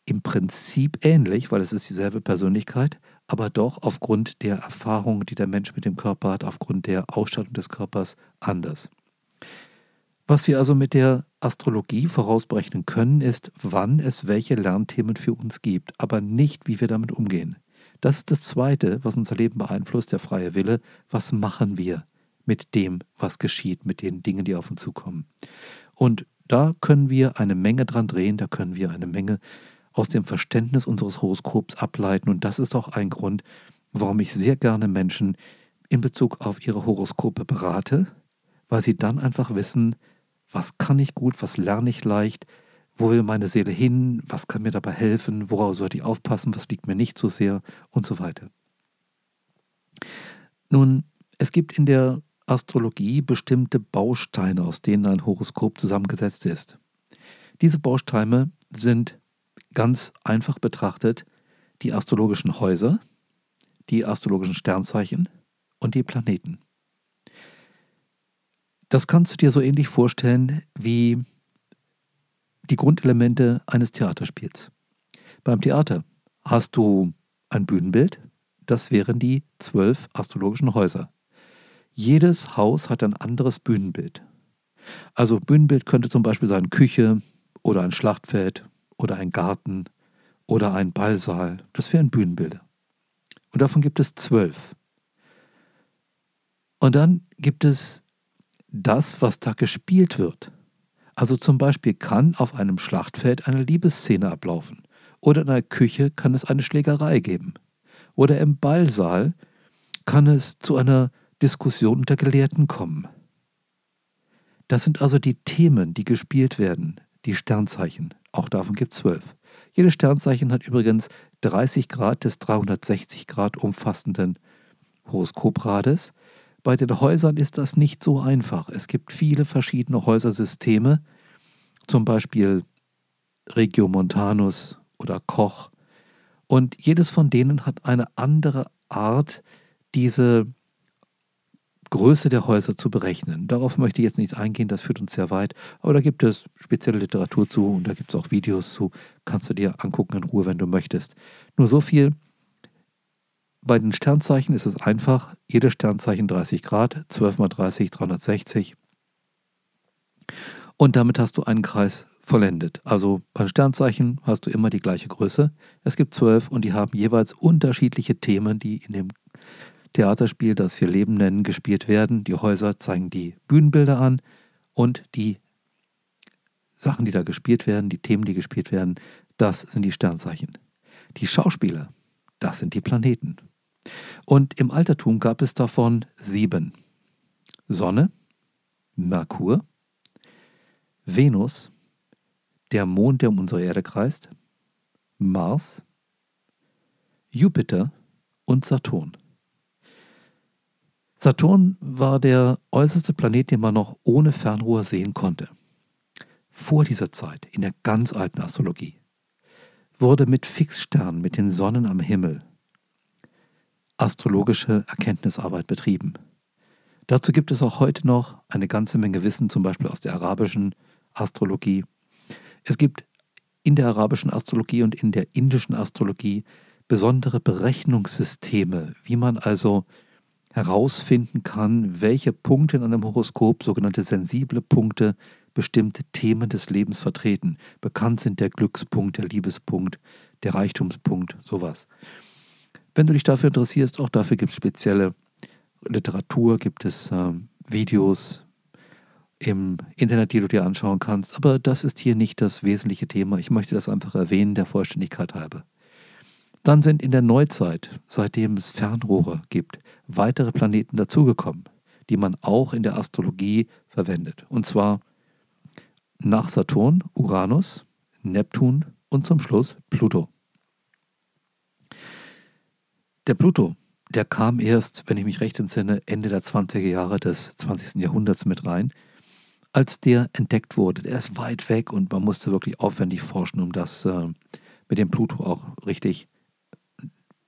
Im 0.05 0.23
Prinzip 0.23 1.05
ähnlich, 1.05 1.51
weil 1.51 1.61
es 1.61 1.73
ist 1.73 1.89
dieselbe 1.91 2.21
Persönlichkeit, 2.21 2.99
aber 3.27 3.51
doch 3.51 3.83
aufgrund 3.83 4.43
der 4.43 4.57
Erfahrung, 4.57 5.27
die 5.27 5.35
der 5.35 5.47
Mensch 5.47 5.75
mit 5.75 5.85
dem 5.85 5.97
Körper 5.97 6.31
hat, 6.31 6.45
aufgrund 6.45 6.87
der 6.87 7.05
Ausstattung 7.09 7.53
des 7.53 7.69
Körpers 7.69 8.17
anders. 8.41 8.89
Was 10.29 10.49
wir 10.49 10.59
also 10.59 10.75
mit 10.75 10.93
der 10.93 11.25
Astrologie 11.41 12.09
vorausberechnen 12.09 12.85
können, 12.85 13.21
ist, 13.21 13.53
wann 13.63 14.01
es 14.01 14.27
welche 14.27 14.57
Lernthemen 14.57 15.17
für 15.17 15.35
uns 15.35 15.63
gibt, 15.63 15.93
aber 15.99 16.21
nicht, 16.21 16.67
wie 16.67 16.81
wir 16.81 16.89
damit 16.89 17.13
umgehen. 17.13 17.57
Das 18.01 18.19
ist 18.19 18.31
das 18.31 18.41
Zweite, 18.41 19.01
was 19.05 19.17
unser 19.17 19.37
Leben 19.37 19.59
beeinflusst, 19.59 20.13
der 20.13 20.19
freie 20.19 20.55
Wille. 20.55 20.81
Was 21.09 21.33
machen 21.33 21.79
wir 21.79 22.05
mit 22.45 22.75
dem, 22.75 23.01
was 23.17 23.39
geschieht, 23.39 23.87
mit 23.87 24.03
den 24.03 24.23
Dingen, 24.23 24.45
die 24.45 24.55
auf 24.55 24.71
uns 24.71 24.83
zukommen? 24.83 25.27
Und 25.95 26.27
da 26.49 26.75
können 26.81 27.09
wir 27.09 27.41
eine 27.41 27.55
Menge 27.55 27.87
dran 27.87 28.07
drehen, 28.07 28.37
da 28.37 28.47
können 28.47 28.75
wir 28.75 28.91
eine 28.91 29.07
Menge 29.07 29.39
aus 29.97 30.09
dem 30.09 30.25
Verständnis 30.25 30.87
unseres 30.87 31.23
Horoskops 31.23 31.77
ableiten. 31.77 32.29
Und 32.29 32.45
das 32.45 32.59
ist 32.59 32.75
auch 32.75 32.89
ein 32.89 33.09
Grund, 33.11 33.43
warum 33.93 34.21
ich 34.21 34.33
sehr 34.33 34.57
gerne 34.57 34.89
Menschen 34.89 35.37
in 35.89 36.01
Bezug 36.01 36.45
auf 36.45 36.65
ihre 36.67 36.85
Horoskope 36.85 37.45
berate, 37.45 38.07
weil 38.69 38.83
sie 38.83 38.97
dann 38.97 39.19
einfach 39.19 39.55
wissen, 39.55 39.97
was 40.53 40.77
kann 40.79 40.99
ich 40.99 41.15
gut, 41.15 41.41
was 41.43 41.57
lerne 41.57 41.89
ich 41.89 42.05
leicht, 42.05 42.47
wo 42.97 43.11
will 43.11 43.23
meine 43.23 43.49
Seele 43.49 43.71
hin, 43.71 44.23
was 44.27 44.47
kann 44.47 44.63
mir 44.63 44.71
dabei 44.71 44.93
helfen, 44.93 45.51
worauf 45.51 45.77
sollte 45.77 45.97
ich 45.97 46.03
aufpassen, 46.03 46.55
was 46.55 46.69
liegt 46.69 46.87
mir 46.87 46.95
nicht 46.95 47.19
so 47.19 47.29
sehr 47.29 47.63
und 47.91 48.05
so 48.05 48.19
weiter. 48.19 48.51
Nun, 50.71 51.05
es 51.39 51.53
gibt 51.53 51.79
in 51.79 51.87
der 51.87 52.23
Astrologie 52.47 53.23
bestimmte 53.23 53.81
Bausteine, 53.81 54.63
aus 54.63 54.83
denen 54.83 55.07
ein 55.07 55.25
Horoskop 55.25 55.81
zusammengesetzt 55.81 56.45
ist. 56.45 56.79
Diese 57.61 57.79
Bausteine 57.79 58.51
sind 58.75 59.19
ganz 59.77 60.13
einfach 60.25 60.59
betrachtet 60.59 61.27
die 61.83 61.93
astrologischen 61.93 62.59
Häuser, 62.59 62.99
die 63.91 64.07
astrologischen 64.07 64.55
Sternzeichen 64.55 65.29
und 65.79 65.95
die 65.95 66.03
Planeten. 66.03 66.59
Das 68.89 69.07
kannst 69.07 69.33
du 69.33 69.37
dir 69.37 69.51
so 69.51 69.61
ähnlich 69.61 69.89
vorstellen 69.89 70.63
wie 70.77 71.23
die 72.71 72.77
Grundelemente 72.77 73.61
eines 73.67 73.93
Theaterspiels. 73.93 74.73
Beim 75.45 75.61
Theater 75.61 76.05
hast 76.43 76.75
du 76.75 77.13
ein 77.51 77.67
Bühnenbild, 77.67 78.19
das 78.65 78.91
wären 78.91 79.19
die 79.19 79.45
zwölf 79.59 80.09
astrologischen 80.15 80.75
Häuser. 80.75 81.13
Jedes 81.93 82.57
Haus 82.57 82.89
hat 82.89 83.03
ein 83.03 83.15
anderes 83.15 83.59
Bühnenbild. 83.59 84.23
Also 85.15 85.39
Bühnenbild 85.39 85.85
könnte 85.85 86.09
zum 86.09 86.23
Beispiel 86.23 86.49
sein 86.49 86.71
Küche 86.71 87.21
oder 87.63 87.83
ein 87.83 87.93
Schlachtfeld 87.93 88.65
oder 88.97 89.17
ein 89.17 89.31
Garten 89.31 89.85
oder 90.47 90.75
ein 90.75 90.93
Ballsaal. 90.93 91.59
Das 91.73 91.93
wären 91.93 92.11
Bühnenbilder. 92.11 92.61
Und 93.53 93.63
davon 93.63 93.83
gibt 93.83 94.01
es 94.01 94.15
zwölf. 94.15 94.75
Und 96.79 96.95
dann 96.95 97.27
gibt 97.39 97.65
es 97.65 98.03
das, 98.69 99.23
was 99.23 99.41
da 99.41 99.53
gespielt 99.53 100.19
wird. 100.19 100.53
Also 101.15 101.37
zum 101.37 101.57
Beispiel 101.57 101.95
kann 101.95 102.35
auf 102.35 102.55
einem 102.55 102.79
Schlachtfeld 102.79 103.47
eine 103.47 103.63
Liebesszene 103.63 104.31
ablaufen. 104.31 104.83
Oder 105.21 105.43
in 105.43 105.49
einer 105.49 105.63
Küche 105.63 106.11
kann 106.11 106.35
es 106.35 106.45
eine 106.45 106.63
Schlägerei 106.63 107.21
geben. 107.21 107.55
Oder 108.15 108.39
im 108.39 108.59
Ballsaal 108.59 109.35
kann 110.05 110.27
es 110.27 110.59
zu 110.59 110.77
einer 110.77 111.11
Diskussion 111.43 112.01
unter 112.01 112.17
Gelehrten 112.17 112.67
kommen. 112.67 113.09
Das 114.69 114.85
sind 114.85 115.01
also 115.01 115.19
die 115.19 115.35
Themen, 115.35 115.95
die 115.95 116.05
gespielt 116.05 116.59
werden, 116.59 117.01
die 117.25 117.35
Sternzeichen. 117.35 118.15
Auch 118.37 118.51
davon 118.51 118.75
gibt 118.75 118.93
es 118.93 119.01
zwölf. 119.01 119.35
Jedes 119.73 119.95
Sternzeichen 119.95 120.53
hat 120.53 120.67
übrigens 120.67 121.09
30 121.41 121.89
Grad 121.89 122.25
des 122.25 122.39
360 122.39 123.27
Grad 123.27 123.57
umfassenden 123.57 124.39
Horoskoprades. 125.07 126.13
Bei 126.63 126.77
den 126.77 127.01
Häusern 127.01 127.39
ist 127.39 127.57
das 127.57 127.79
nicht 127.79 128.05
so 128.05 128.21
einfach. 128.21 128.69
Es 128.69 128.89
gibt 128.89 129.11
viele 129.11 129.47
verschiedene 129.47 130.05
Häusersysteme, 130.05 131.03
zum 131.87 132.05
Beispiel 132.05 132.63
Regiomontanus 133.49 134.79
oder 134.99 135.21
Koch. 135.27 135.71
Und 136.47 136.77
jedes 136.79 137.09
von 137.09 137.31
denen 137.31 137.65
hat 137.65 137.87
eine 137.87 138.07
andere 138.17 138.67
Art, 138.91 139.43
diese 139.95 140.47
Größe 141.91 142.29
der 142.29 142.47
Häuser 142.47 142.77
zu 142.77 142.91
berechnen. 142.91 143.47
Darauf 143.47 143.79
möchte 143.79 144.01
ich 144.01 144.05
jetzt 144.05 144.19
nicht 144.19 144.37
eingehen, 144.37 144.69
das 144.69 144.83
führt 144.83 145.01
uns 145.01 145.13
sehr 145.13 145.31
weit. 145.31 145.55
Aber 145.81 145.95
da 145.95 146.01
gibt 146.01 146.23
es 146.23 146.45
spezielle 146.57 146.99
Literatur 146.99 147.49
zu 147.49 147.67
und 147.67 147.87
da 147.87 147.95
gibt 147.95 148.11
es 148.11 148.19
auch 148.19 148.31
Videos 148.31 148.73
zu. 148.73 148.91
Kannst 149.25 149.49
du 149.49 149.55
dir 149.55 149.75
angucken 149.79 150.17
in 150.17 150.25
Ruhe, 150.25 150.47
wenn 150.47 150.59
du 150.59 150.67
möchtest. 150.67 151.15
Nur 151.57 151.69
so 151.69 151.81
viel. 151.81 152.13
Bei 153.63 153.79
den 153.79 153.93
Sternzeichen 153.93 154.55
ist 154.55 154.67
es 154.67 154.81
einfach. 154.81 155.35
Jedes 155.49 155.73
Sternzeichen 155.73 156.29
30 156.29 156.63
Grad, 156.63 157.05
12 157.09 157.39
mal 157.39 157.49
30, 157.49 157.91
360. 157.91 158.77
Und 160.77 160.97
damit 160.97 161.19
hast 161.19 161.37
du 161.37 161.45
einen 161.45 161.63
Kreis 161.63 162.07
vollendet. 162.23 162.81
Also 162.85 163.23
bei 163.35 163.47
Sternzeichen 163.47 164.21
hast 164.23 164.47
du 164.47 164.51
immer 164.51 164.69
die 164.69 164.81
gleiche 164.81 165.09
Größe. 165.09 165.53
Es 165.85 165.97
gibt 165.97 166.13
zwölf 166.13 166.49
und 166.49 166.65
die 166.65 166.73
haben 166.73 166.97
jeweils 166.97 167.33
unterschiedliche 167.33 168.17
Themen, 168.17 168.59
die 168.59 168.83
in 168.85 168.93
dem 168.93 169.09
Theaterspiel, 169.97 170.55
das 170.55 170.79
wir 170.79 170.89
Leben 170.89 171.15
nennen, 171.15 171.43
gespielt 171.43 171.89
werden. 171.89 172.23
Die 172.23 172.35
Häuser 172.35 172.79
zeigen 172.79 173.09
die 173.09 173.35
Bühnenbilder 173.49 173.99
an 173.99 174.21
und 174.75 175.03
die 175.15 175.39
Sachen, 176.75 177.07
die 177.07 177.13
da 177.13 177.23
gespielt 177.23 177.67
werden, 177.67 177.89
die 177.89 177.97
Themen, 177.97 178.27
die 178.27 178.35
gespielt 178.35 178.73
werden, 178.73 178.97
das 179.39 179.63
sind 179.63 179.83
die 179.87 179.93
Sternzeichen. 179.93 180.59
Die 181.17 181.27
Schauspieler, 181.27 181.89
das 182.41 182.59
sind 182.59 182.75
die 182.75 182.83
Planeten. 182.83 183.37
Und 184.27 184.61
im 184.61 184.71
Altertum 184.71 185.19
gab 185.19 185.41
es 185.41 185.55
davon 185.55 186.05
sieben. 186.17 186.75
Sonne, 187.67 188.11
Merkur, 188.97 189.65
Venus, 191.07 191.73
der 192.71 192.85
Mond, 192.85 193.23
der 193.23 193.31
um 193.31 193.39
unsere 193.39 193.65
Erde 193.65 193.83
kreist, 193.83 194.29
Mars, 195.17 195.81
Jupiter 197.31 197.93
und 198.45 198.67
Saturn. 198.67 199.17
Saturn 201.27 201.77
war 201.81 202.21
der 202.21 202.61
äußerste 202.71 203.13
Planet, 203.13 203.51
den 203.51 203.59
man 203.59 203.75
noch 203.75 203.97
ohne 204.05 204.31
Fernrohr 204.31 204.85
sehen 204.85 205.13
konnte. 205.13 205.49
Vor 206.53 206.85
dieser 206.85 207.11
Zeit, 207.11 207.49
in 207.51 207.63
der 207.63 207.73
ganz 207.83 208.13
alten 208.13 208.41
Astrologie, 208.41 209.01
wurde 209.99 210.27
mit 210.27 210.47
Fixsternen, 210.47 211.21
mit 211.21 211.37
den 211.37 211.51
Sonnen 211.51 211.87
am 211.87 211.99
Himmel, 211.99 212.45
astrologische 213.97 214.85
Erkenntnisarbeit 214.87 215.67
betrieben. 215.67 216.13
Dazu 217.09 217.33
gibt 217.33 217.51
es 217.51 217.61
auch 217.61 217.81
heute 217.81 218.07
noch 218.07 218.41
eine 218.47 218.69
ganze 218.69 218.97
Menge 218.97 219.25
Wissen, 219.25 219.51
zum 219.51 219.65
Beispiel 219.65 219.89
aus 219.89 219.99
der 219.99 220.15
arabischen 220.15 220.77
Astrologie. 221.13 221.85
Es 222.63 222.79
gibt 222.79 223.05
in 223.65 223.75
der 223.75 223.89
arabischen 223.89 224.33
Astrologie 224.33 224.85
und 224.85 224.95
in 224.95 225.11
der 225.11 225.27
indischen 225.33 225.75
Astrologie 225.75 226.45
besondere 226.87 227.41
Berechnungssysteme, 227.41 228.95
wie 229.03 229.17
man 229.17 229.39
also 229.39 229.87
herausfinden 230.57 231.43
kann, 231.43 232.01
welche 232.01 232.33
Punkte 232.33 232.79
in 232.79 232.83
einem 232.83 233.05
Horoskop, 233.05 233.63
sogenannte 233.63 234.03
sensible 234.03 234.63
Punkte, 234.63 235.15
bestimmte 235.53 236.03
Themen 236.13 236.49
des 236.49 236.71
Lebens 236.71 236.99
vertreten. 236.99 237.59
Bekannt 237.83 238.21
sind 238.21 238.41
der 238.41 238.49
Glückspunkt, 238.49 239.19
der 239.19 239.27
Liebespunkt, 239.27 239.99
der 240.43 240.55
Reichtumspunkt, 240.55 241.37
sowas. 241.43 241.87
Wenn 242.95 243.07
du 243.07 243.13
dich 243.13 243.23
dafür 243.23 243.49
interessierst, 243.49 244.01
auch 244.01 244.09
dafür 244.09 244.39
gibt 244.39 244.51
es 244.51 244.57
spezielle 244.57 245.15
Literatur, 245.87 246.57
gibt 246.57 246.87
es 246.87 247.13
äh, 247.13 247.33
Videos 247.69 248.43
im 249.39 249.77
Internet, 249.97 250.33
die 250.33 250.41
du 250.41 250.49
dir 250.49 250.65
anschauen 250.65 250.99
kannst. 250.99 251.37
Aber 251.37 251.59
das 251.59 251.85
ist 251.85 251.99
hier 251.99 252.15
nicht 252.15 252.41
das 252.41 252.63
wesentliche 252.63 253.07
Thema. 253.07 253.37
Ich 253.37 253.51
möchte 253.51 253.75
das 253.75 253.91
einfach 253.91 254.15
erwähnen, 254.15 254.55
der 254.55 254.65
Vollständigkeit 254.65 255.35
halber. 255.35 255.65
Dann 256.67 256.83
sind 256.83 257.01
in 257.01 257.13
der 257.13 257.23
Neuzeit, 257.23 257.91
seitdem 258.09 258.57
es 258.57 258.71
Fernrohre 258.71 259.41
gibt, 259.51 259.79
weitere 260.09 260.51
Planeten 260.51 260.97
dazugekommen, 260.97 261.63
die 262.11 262.17
man 262.17 262.37
auch 262.41 262.73
in 262.73 262.83
der 262.83 262.99
Astrologie 262.99 263.69
verwendet. 263.87 264.45
Und 264.49 264.67
zwar 264.67 264.99
nach 266.19 266.49
Saturn, 266.49 267.05
Uranus, 267.15 267.85
Neptun 268.25 268.85
und 269.11 269.29
zum 269.29 269.39
Schluss 269.39 269.77
Pluto. 269.91 270.29
Der 273.29 273.35
Pluto, 273.35 273.77
der 274.11 274.25
kam 274.25 274.59
erst, 274.59 275.05
wenn 275.07 275.19
ich 275.19 275.25
mich 275.25 275.41
recht 275.41 275.61
entsinne, 275.61 276.03
Ende 276.07 276.31
der 276.31 276.43
20er 276.43 276.81
Jahre 276.81 277.21
des 277.21 277.55
20. 277.59 278.03
Jahrhunderts 278.03 278.45
mit 278.45 278.67
rein, 278.67 278.93
als 279.73 280.01
der 280.01 280.31
entdeckt 280.33 280.77
wurde. 280.77 281.03
Der 281.03 281.17
ist 281.17 281.37
weit 281.37 281.69
weg 281.69 281.93
und 281.93 282.11
man 282.11 282.25
musste 282.25 282.51
wirklich 282.51 282.81
aufwendig 282.81 283.23
forschen, 283.23 283.61
um 283.61 283.71
das 283.71 284.05
äh, 284.05 284.27
mit 284.89 284.99
dem 284.99 285.11
Pluto 285.11 285.45
auch 285.45 285.63
richtig 285.87 286.27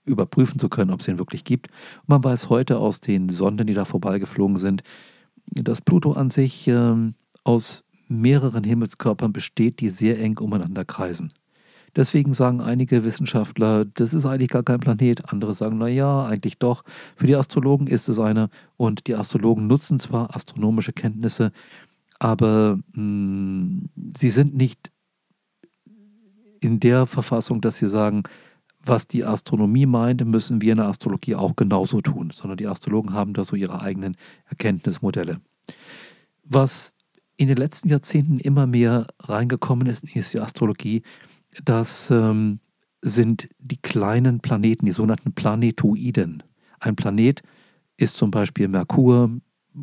überprüfen 0.09 0.59
zu 0.59 0.69
können, 0.69 0.91
ob 0.91 1.01
es 1.01 1.09
ihn 1.09 1.19
wirklich 1.19 1.45
gibt. 1.45 1.69
Und 2.03 2.09
man 2.09 2.25
weiß 2.25 2.49
heute 2.49 2.79
aus 2.79 3.01
den 3.01 3.29
Sonden, 3.29 3.67
die 3.67 3.75
da 3.75 3.85
vorbeigeflogen 3.85 4.57
sind, 4.57 4.83
dass 5.47 5.81
Pluto 5.81 6.13
an 6.13 6.31
sich 6.31 6.69
äh, 6.69 7.13
aus 7.45 7.85
mehreren 8.09 8.65
Himmelskörpern 8.65 9.33
besteht, 9.33 9.81
die 9.81 9.89
sehr 9.89 10.19
eng 10.21 10.39
umeinander 10.39 10.85
kreisen. 10.85 11.31
Deswegen 11.97 12.35
sagen 12.35 12.61
einige 12.61 13.03
Wissenschaftler, 13.03 13.85
das 13.85 14.13
ist 14.15 14.27
eigentlich 14.27 14.51
gar 14.51 14.63
kein 14.63 14.81
Planet. 14.81 15.33
Andere 15.33 15.55
sagen, 15.55 15.79
naja, 15.79 16.27
eigentlich 16.27 16.59
doch. 16.59 16.85
Für 17.17 17.27
die 17.27 17.37
Astrologen 17.37 17.87
ist 17.87 18.09
es 18.09 18.19
einer. 18.19 18.51
Und 18.77 19.07
die 19.07 19.15
Astrologen 19.15 19.67
nutzen 19.67 19.99
zwar 19.99 20.35
astronomische 20.35 20.93
Kenntnisse, 20.93 21.51
aber 22.19 22.79
mh, 22.93 22.95
hm, 22.95 23.89
sie 24.17 24.31
sind 24.31 24.55
nicht 24.55 24.91
in 26.61 26.81
der 26.81 27.07
Verfassung, 27.07 27.61
dass 27.61 27.77
sie 27.77 27.89
sagen, 27.89 28.25
was 28.89 29.07
die 29.07 29.25
Astronomie 29.25 29.87
meint, 29.87 30.25
müssen 30.25 30.61
wir 30.61 30.73
in 30.73 30.79
der 30.79 30.87
Astrologie 30.87 31.35
auch 31.35 31.57
genauso 31.57 32.01
tun, 32.01 32.31
sondern 32.31 32.57
die 32.57 32.67
Astrologen 32.67 33.13
haben 33.13 33.35
da 33.35 33.45
so 33.45 33.57
ihre 33.57 33.81
eigenen 33.81 34.17
Erkenntnismodelle. 34.47 35.41
Was 36.45 36.95
in 37.37 37.49
den 37.49 37.57
letzten 37.57 37.89
Jahrzehnten 37.89 38.39
immer 38.41 38.67
mehr 38.67 39.07
reingekommen 39.21 39.87
ist, 39.87 40.05
ist 40.15 40.35
die 40.35 40.41
Astrologie, 40.41 41.03
das 41.65 42.11
ähm, 42.11 42.61
sind 43.01 43.49
die 43.59 43.77
kleinen 43.77 44.41
Planeten, 44.41 44.87
die 44.87 44.93
sogenannten 44.93 45.33
Planetoiden. 45.33 46.43
Ein 46.81 46.97
Planet 46.97 47.43
ist 47.97 48.17
zum 48.17 48.31
Beispiel 48.31 48.69
Merkur 48.69 49.31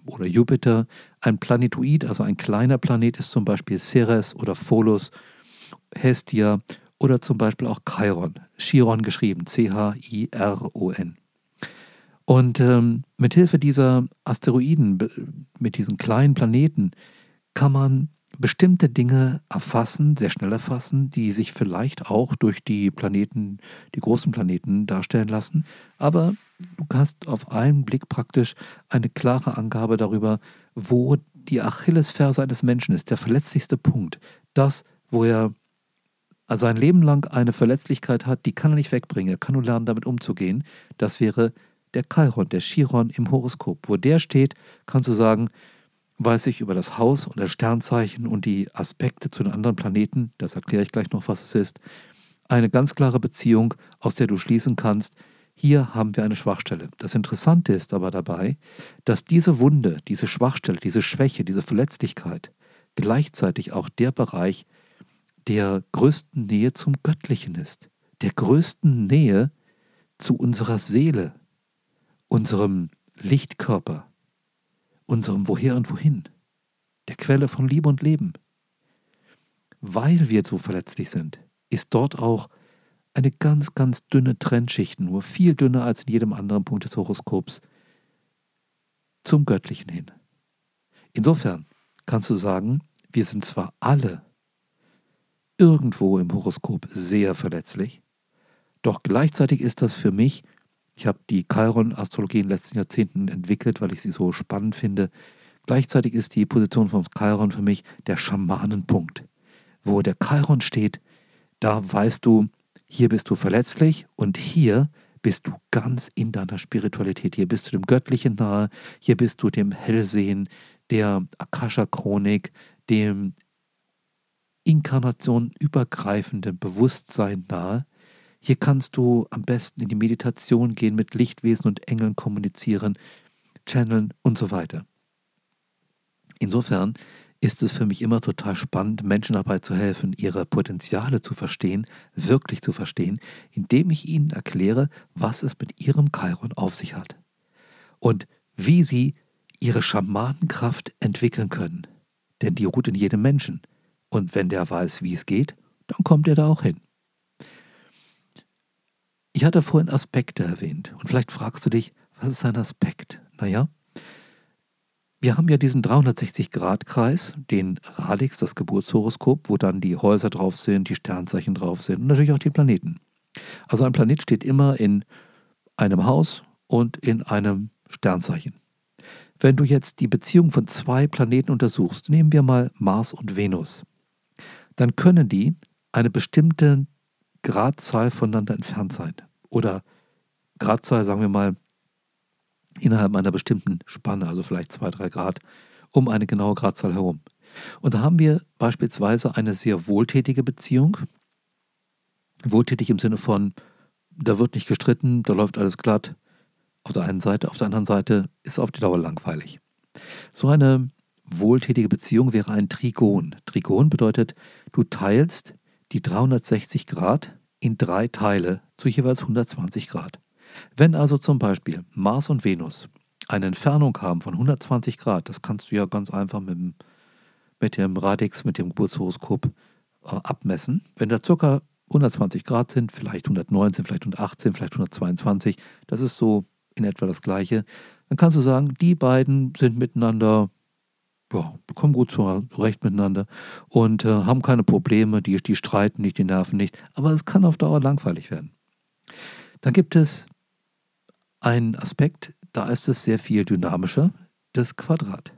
oder 0.05 0.25
Jupiter. 0.25 0.87
Ein 1.21 1.37
Planetoid, 1.37 2.05
also 2.05 2.23
ein 2.23 2.37
kleiner 2.37 2.77
Planet, 2.77 3.17
ist 3.17 3.31
zum 3.31 3.45
Beispiel 3.45 3.79
Ceres 3.79 4.35
oder 4.35 4.55
Pholus, 4.55 5.11
Hestia 5.95 6.61
oder 6.99 7.21
zum 7.21 7.37
Beispiel 7.37 7.67
auch 7.67 7.79
Chiron. 7.87 8.35
Chiron 8.57 9.01
geschrieben, 9.01 9.45
C-H-I-R-O-N. 9.45 11.15
Und 12.25 12.59
ähm, 12.59 13.03
mit 13.17 13.35
Hilfe 13.35 13.59
dieser 13.59 14.05
Asteroiden, 14.23 14.97
mit 15.59 15.77
diesen 15.77 15.97
kleinen 15.97 16.33
Planeten, 16.33 16.91
kann 17.53 17.71
man 17.71 18.09
bestimmte 18.39 18.89
Dinge 18.89 19.41
erfassen, 19.49 20.17
sehr 20.17 20.29
schnell 20.29 20.51
erfassen, 20.51 21.09
die 21.11 21.31
sich 21.31 21.53
vielleicht 21.53 22.09
auch 22.09 22.35
durch 22.35 22.63
die 22.63 22.91
Planeten, 22.91 23.59
die 23.93 23.99
großen 23.99 24.31
Planeten 24.31 24.87
darstellen 24.87 25.27
lassen. 25.27 25.65
Aber 25.97 26.35
du 26.77 26.85
hast 26.93 27.27
auf 27.27 27.51
einen 27.51 27.85
Blick 27.85 28.09
praktisch 28.09 28.55
eine 28.89 29.09
klare 29.09 29.57
Angabe 29.57 29.97
darüber, 29.97 30.39
wo 30.73 31.17
die 31.33 31.61
Achillesferse 31.61 32.41
eines 32.41 32.63
Menschen 32.63 32.95
ist, 32.95 33.09
der 33.09 33.17
verletzlichste 33.17 33.77
Punkt. 33.77 34.19
Das, 34.53 34.83
wo 35.11 35.23
er 35.23 35.53
sein 36.49 36.77
Leben 36.77 37.01
lang 37.01 37.27
eine 37.31 37.53
Verletzlichkeit 37.53 38.25
hat, 38.25 38.45
die 38.45 38.53
kann 38.53 38.71
er 38.71 38.75
nicht 38.75 38.91
wegbringen. 38.91 39.33
Er 39.33 39.37
kann 39.37 39.53
nur 39.53 39.63
lernen, 39.63 39.85
damit 39.85 40.05
umzugehen. 40.05 40.63
Das 40.97 41.19
wäre 41.19 41.53
der 41.93 42.03
Chiron, 42.11 42.49
der 42.49 42.59
Chiron 42.59 43.09
im 43.09 43.31
Horoskop. 43.31 43.79
Wo 43.87 43.97
der 43.97 44.19
steht, 44.19 44.53
kannst 44.85 45.07
du 45.07 45.13
sagen, 45.13 45.49
weiß 46.17 46.47
ich 46.47 46.61
über 46.61 46.73
das 46.73 46.97
Haus 46.97 47.25
und 47.25 47.39
das 47.39 47.51
Sternzeichen 47.51 48.27
und 48.27 48.45
die 48.45 48.69
Aspekte 48.73 49.29
zu 49.29 49.43
den 49.43 49.51
anderen 49.51 49.75
Planeten, 49.75 50.31
das 50.37 50.55
erkläre 50.55 50.83
ich 50.83 50.91
gleich 50.91 51.11
noch, 51.11 51.27
was 51.27 51.41
es 51.41 51.55
ist, 51.55 51.79
eine 52.47 52.69
ganz 52.69 52.95
klare 52.95 53.19
Beziehung, 53.19 53.73
aus 53.99 54.15
der 54.15 54.27
du 54.27 54.37
schließen 54.37 54.75
kannst, 54.75 55.15
hier 55.55 55.95
haben 55.95 56.15
wir 56.15 56.23
eine 56.23 56.35
Schwachstelle. 56.35 56.89
Das 56.97 57.15
Interessante 57.15 57.73
ist 57.73 57.93
aber 57.93 58.11
dabei, 58.11 58.57
dass 59.05 59.23
diese 59.23 59.59
Wunde, 59.59 59.99
diese 60.07 60.27
Schwachstelle, 60.27 60.77
diese 60.77 61.01
Schwäche, 61.01 61.43
diese 61.43 61.61
Verletzlichkeit 61.61 62.51
gleichzeitig 62.95 63.73
auch 63.73 63.89
der 63.89 64.11
Bereich 64.11 64.65
der 65.47 65.83
größten 65.91 66.45
Nähe 66.45 66.73
zum 66.73 66.95
Göttlichen 67.03 67.55
ist, 67.55 67.89
der 68.21 68.31
größten 68.31 69.07
Nähe 69.07 69.51
zu 70.17 70.35
unserer 70.35 70.79
Seele, 70.79 71.39
unserem 72.27 72.89
Lichtkörper, 73.15 74.11
unserem 75.05 75.47
Woher 75.47 75.75
und 75.75 75.89
Wohin, 75.91 76.23
der 77.07 77.15
Quelle 77.15 77.47
von 77.47 77.67
Liebe 77.67 77.89
und 77.89 78.01
Leben. 78.01 78.33
Weil 79.81 80.29
wir 80.29 80.43
so 80.45 80.57
verletzlich 80.57 81.09
sind, 81.09 81.39
ist 81.69 81.93
dort 81.93 82.17
auch 82.17 82.49
eine 83.13 83.31
ganz, 83.31 83.75
ganz 83.75 84.05
dünne 84.07 84.37
Trennschicht, 84.37 84.99
nur 84.99 85.21
viel 85.21 85.55
dünner 85.55 85.83
als 85.83 86.03
in 86.03 86.13
jedem 86.13 86.33
anderen 86.33 86.65
Punkt 86.65 86.83
des 86.83 86.97
Horoskops, 86.97 87.61
zum 89.23 89.45
Göttlichen 89.45 89.89
hin. 89.89 90.11
Insofern 91.13 91.65
kannst 92.05 92.29
du 92.29 92.35
sagen, 92.35 92.81
wir 93.11 93.25
sind 93.25 93.45
zwar 93.45 93.73
alle 93.79 94.25
irgendwo 95.57 96.19
im 96.19 96.31
Horoskop 96.31 96.87
sehr 96.89 97.35
verletzlich, 97.35 98.01
doch 98.81 99.03
gleichzeitig 99.03 99.61
ist 99.61 99.81
das 99.81 99.93
für 99.93 100.11
mich 100.11 100.43
ich 100.95 101.07
habe 101.07 101.19
die 101.29 101.45
Chiron-Astrologie 101.51 102.39
in 102.39 102.43
den 102.43 102.51
letzten 102.51 102.77
Jahrzehnten 102.77 103.27
entwickelt, 103.27 103.81
weil 103.81 103.93
ich 103.93 104.01
sie 104.01 104.11
so 104.11 104.31
spannend 104.31 104.75
finde. 104.75 105.09
Gleichzeitig 105.67 106.13
ist 106.13 106.35
die 106.35 106.45
Position 106.45 106.89
vom 106.89 107.03
Chiron 107.17 107.51
für 107.51 107.61
mich 107.61 107.83
der 108.07 108.17
Schamanenpunkt. 108.17 109.25
Wo 109.83 110.01
der 110.01 110.15
Chiron 110.23 110.61
steht, 110.61 111.01
da 111.59 111.81
weißt 111.91 112.25
du, 112.25 112.47
hier 112.87 113.09
bist 113.09 113.29
du 113.29 113.35
verletzlich 113.35 114.05
und 114.15 114.37
hier 114.37 114.89
bist 115.21 115.47
du 115.47 115.53
ganz 115.71 116.09
in 116.15 116.31
deiner 116.31 116.59
Spiritualität. 116.59 117.35
Hier 117.35 117.47
bist 117.47 117.67
du 117.67 117.71
dem 117.71 117.81
Göttlichen 117.81 118.35
nahe, 118.35 118.69
hier 118.99 119.17
bist 119.17 119.43
du 119.43 119.49
dem 119.49 119.71
Hellsehen, 119.71 120.47
der 120.91 121.25
Akasha-Chronik, 121.39 122.51
dem 122.89 123.33
Inkarnation 124.65 125.51
übergreifenden 125.59 126.57
Bewusstsein 126.57 127.45
nahe. 127.49 127.85
Hier 128.39 128.55
kannst 128.57 128.97
du 128.97 129.25
am 129.29 129.43
besten 129.43 129.81
in 129.81 129.87
die 129.87 129.95
Meditation 129.95 130.75
gehen, 130.75 130.95
mit 130.95 131.13
Lichtwesen 131.13 131.65
und 131.65 131.87
Engeln 131.87 132.15
kommunizieren, 132.15 132.97
channeln 133.65 134.13
und 134.23 134.37
so 134.37 134.51
weiter. 134.51 134.85
Insofern 136.39 136.95
ist 137.41 137.61
es 137.61 137.71
für 137.73 137.85
mich 137.85 138.01
immer 138.01 138.21
total 138.21 138.55
spannend, 138.55 139.03
Menschen 139.03 139.33
dabei 139.33 139.59
zu 139.59 139.75
helfen, 139.75 140.13
ihre 140.17 140.45
Potenziale 140.45 141.21
zu 141.21 141.35
verstehen, 141.35 141.85
wirklich 142.15 142.61
zu 142.61 142.71
verstehen, 142.71 143.19
indem 143.51 143.91
ich 143.91 144.07
ihnen 144.07 144.31
erkläre, 144.31 144.89
was 145.13 145.43
es 145.43 145.57
mit 145.59 145.79
ihrem 145.79 146.09
Chiron 146.15 146.53
auf 146.53 146.75
sich 146.75 146.95
hat 146.95 147.15
und 147.99 148.25
wie 148.55 148.83
sie 148.83 149.13
ihre 149.59 149.83
Schamanenkraft 149.83 150.93
entwickeln 150.99 151.49
können. 151.49 151.85
Denn 152.41 152.55
die 152.55 152.65
ruht 152.65 152.87
in 152.87 152.95
jedem 152.95 153.21
Menschen. 153.21 153.61
Und 154.15 154.33
wenn 154.33 154.47
der 154.47 154.69
weiß, 154.69 155.01
wie 155.01 155.13
es 155.13 155.25
geht, 155.25 155.55
dann 155.87 156.03
kommt 156.05 156.29
er 156.29 156.35
da 156.35 156.47
auch 156.47 156.61
hin. 156.61 156.77
Ich 159.33 159.43
hatte 159.43 159.61
vorhin 159.61 159.89
Aspekte 159.89 160.45
erwähnt 160.45 160.93
und 160.93 161.09
vielleicht 161.09 161.33
fragst 161.33 161.65
du 161.65 161.69
dich, 161.69 161.93
was 162.21 162.29
ist 162.29 162.45
ein 162.45 162.55
Aspekt? 162.55 163.21
Naja, 163.41 163.67
wir 165.19 165.35
haben 165.35 165.49
ja 165.49 165.57
diesen 165.57 165.81
360-Grad-Kreis, 165.81 167.33
den 167.51 167.77
Radix, 167.95 168.37
das 168.37 168.55
Geburtshoroskop, 168.55 169.49
wo 169.49 169.57
dann 169.57 169.81
die 169.81 169.97
Häuser 169.97 170.29
drauf 170.29 170.55
sind, 170.55 170.87
die 170.87 170.95
Sternzeichen 170.95 171.53
drauf 171.53 171.81
sind 171.81 171.99
und 171.99 172.07
natürlich 172.07 172.31
auch 172.31 172.39
die 172.39 172.51
Planeten. 172.51 173.01
Also 173.67 173.83
ein 173.83 173.91
Planet 173.91 174.21
steht 174.21 174.45
immer 174.45 174.79
in 174.79 175.03
einem 175.75 176.05
Haus 176.05 176.41
und 176.67 176.95
in 176.97 177.21
einem 177.21 177.69
Sternzeichen. 177.89 178.53
Wenn 179.39 179.57
du 179.57 179.65
jetzt 179.65 179.99
die 179.99 180.07
Beziehung 180.07 180.51
von 180.51 180.67
zwei 180.67 181.05
Planeten 181.05 181.51
untersuchst, 181.51 182.09
nehmen 182.09 182.31
wir 182.31 182.43
mal 182.43 182.71
Mars 182.75 183.11
und 183.11 183.35
Venus, 183.35 183.83
dann 184.75 184.95
können 184.95 185.29
die 185.29 185.55
eine 185.91 186.09
bestimmte 186.09 186.85
Gradzahl 187.43 188.11
voneinander 188.11 188.53
entfernt 188.53 188.93
sein. 188.93 189.13
Oder 189.49 189.83
Gradzahl, 190.59 191.05
sagen 191.05 191.21
wir 191.21 191.29
mal, 191.29 191.55
innerhalb 192.79 193.15
einer 193.15 193.31
bestimmten 193.31 193.79
Spanne, 193.85 194.27
also 194.27 194.43
vielleicht 194.43 194.71
zwei, 194.71 194.89
drei 194.89 195.09
Grad, 195.09 195.39
um 195.91 196.09
eine 196.09 196.27
genaue 196.27 196.55
Gradzahl 196.55 196.93
herum. 196.93 197.21
Und 197.79 197.93
da 197.93 197.99
haben 197.99 198.19
wir 198.19 198.41
beispielsweise 198.57 199.35
eine 199.35 199.53
sehr 199.53 199.87
wohltätige 199.87 200.43
Beziehung. 200.43 200.97
Wohltätig 202.43 202.89
im 202.89 202.99
Sinne 202.99 203.17
von, 203.17 203.53
da 204.11 204.39
wird 204.39 204.55
nicht 204.55 204.67
gestritten, 204.67 205.23
da 205.23 205.33
läuft 205.33 205.57
alles 205.57 205.77
glatt. 205.77 206.15
Auf 206.83 206.93
der 206.93 207.03
einen 207.03 207.19
Seite, 207.19 207.49
auf 207.49 207.57
der 207.57 207.65
anderen 207.65 207.85
Seite 207.85 208.29
ist 208.43 208.59
auf 208.59 208.71
die 208.71 208.81
Dauer 208.81 208.97
langweilig. 208.97 209.59
So 210.33 210.49
eine 210.49 210.89
wohltätige 211.29 211.89
Beziehung 211.89 212.33
wäre 212.33 212.51
ein 212.51 212.69
Trigon. 212.69 213.35
Trigon 213.45 213.89
bedeutet, 213.89 214.35
du 214.71 214.83
teilst 214.83 215.55
die 215.91 216.01
360 216.01 216.85
Grad 216.87 217.37
in 217.59 217.77
drei 217.77 218.07
Teile 218.07 218.61
zu 218.77 218.89
jeweils 218.89 219.21
120 219.21 219.87
Grad. 219.87 220.19
Wenn 220.77 220.95
also 220.95 221.17
zum 221.17 221.39
Beispiel 221.39 221.83
Mars 221.91 222.29
und 222.29 222.43
Venus 222.43 222.87
eine 223.27 223.47
Entfernung 223.47 223.97
haben 224.01 224.21
von 224.21 224.33
120 224.33 224.97
Grad, 224.97 225.29
das 225.29 225.41
kannst 225.41 225.71
du 225.71 225.75
ja 225.75 225.85
ganz 225.85 226.09
einfach 226.09 226.39
mit 226.39 226.55
dem, 226.55 226.75
mit 227.59 227.77
dem 227.77 227.97
Radix, 227.97 228.43
mit 228.43 228.57
dem 228.57 228.69
Geburtshoroskop 228.69 229.45
äh, 229.45 230.15
abmessen. 230.23 230.83
Wenn 230.95 231.09
da 231.09 231.19
ca. 231.19 231.61
120 231.89 232.43
Grad 232.43 232.71
sind, 232.71 232.91
vielleicht 232.91 233.27
119, 233.27 233.85
vielleicht 233.85 234.03
118, 234.03 234.53
vielleicht 234.53 234.73
122, 234.73 235.55
das 235.87 236.01
ist 236.01 236.17
so 236.17 236.45
in 236.73 236.83
etwa 236.83 237.05
das 237.05 237.21
gleiche, 237.21 237.63
dann 238.09 238.17
kannst 238.17 238.35
du 238.37 238.41
sagen, 238.41 238.73
die 238.81 238.95
beiden 238.95 239.53
sind 239.55 239.77
miteinander 239.77 240.49
ja, 241.33 241.53
kommen 241.73 241.93
gut 241.93 242.11
zurecht 242.11 242.83
miteinander 242.83 243.25
und 243.67 244.05
äh, 244.05 244.09
haben 244.09 244.41
keine 244.41 244.63
Probleme, 244.63 245.21
die, 245.21 245.37
die 245.37 245.55
streiten 245.55 246.01
nicht, 246.01 246.17
die 246.17 246.23
nerven 246.23 246.57
nicht, 246.57 246.77
aber 246.93 247.11
es 247.11 247.25
kann 247.25 247.45
auf 247.45 247.57
Dauer 247.57 247.81
langweilig 247.81 248.31
werden. 248.31 248.51
Dann 249.61 249.73
gibt 249.73 249.95
es 249.95 250.27
einen 251.39 251.75
Aspekt, 251.75 252.33
da 252.53 252.69
ist 252.69 252.87
es 252.87 253.03
sehr 253.03 253.19
viel 253.19 253.45
dynamischer, 253.45 254.11
das 254.53 254.75
Quadrat. 254.75 255.33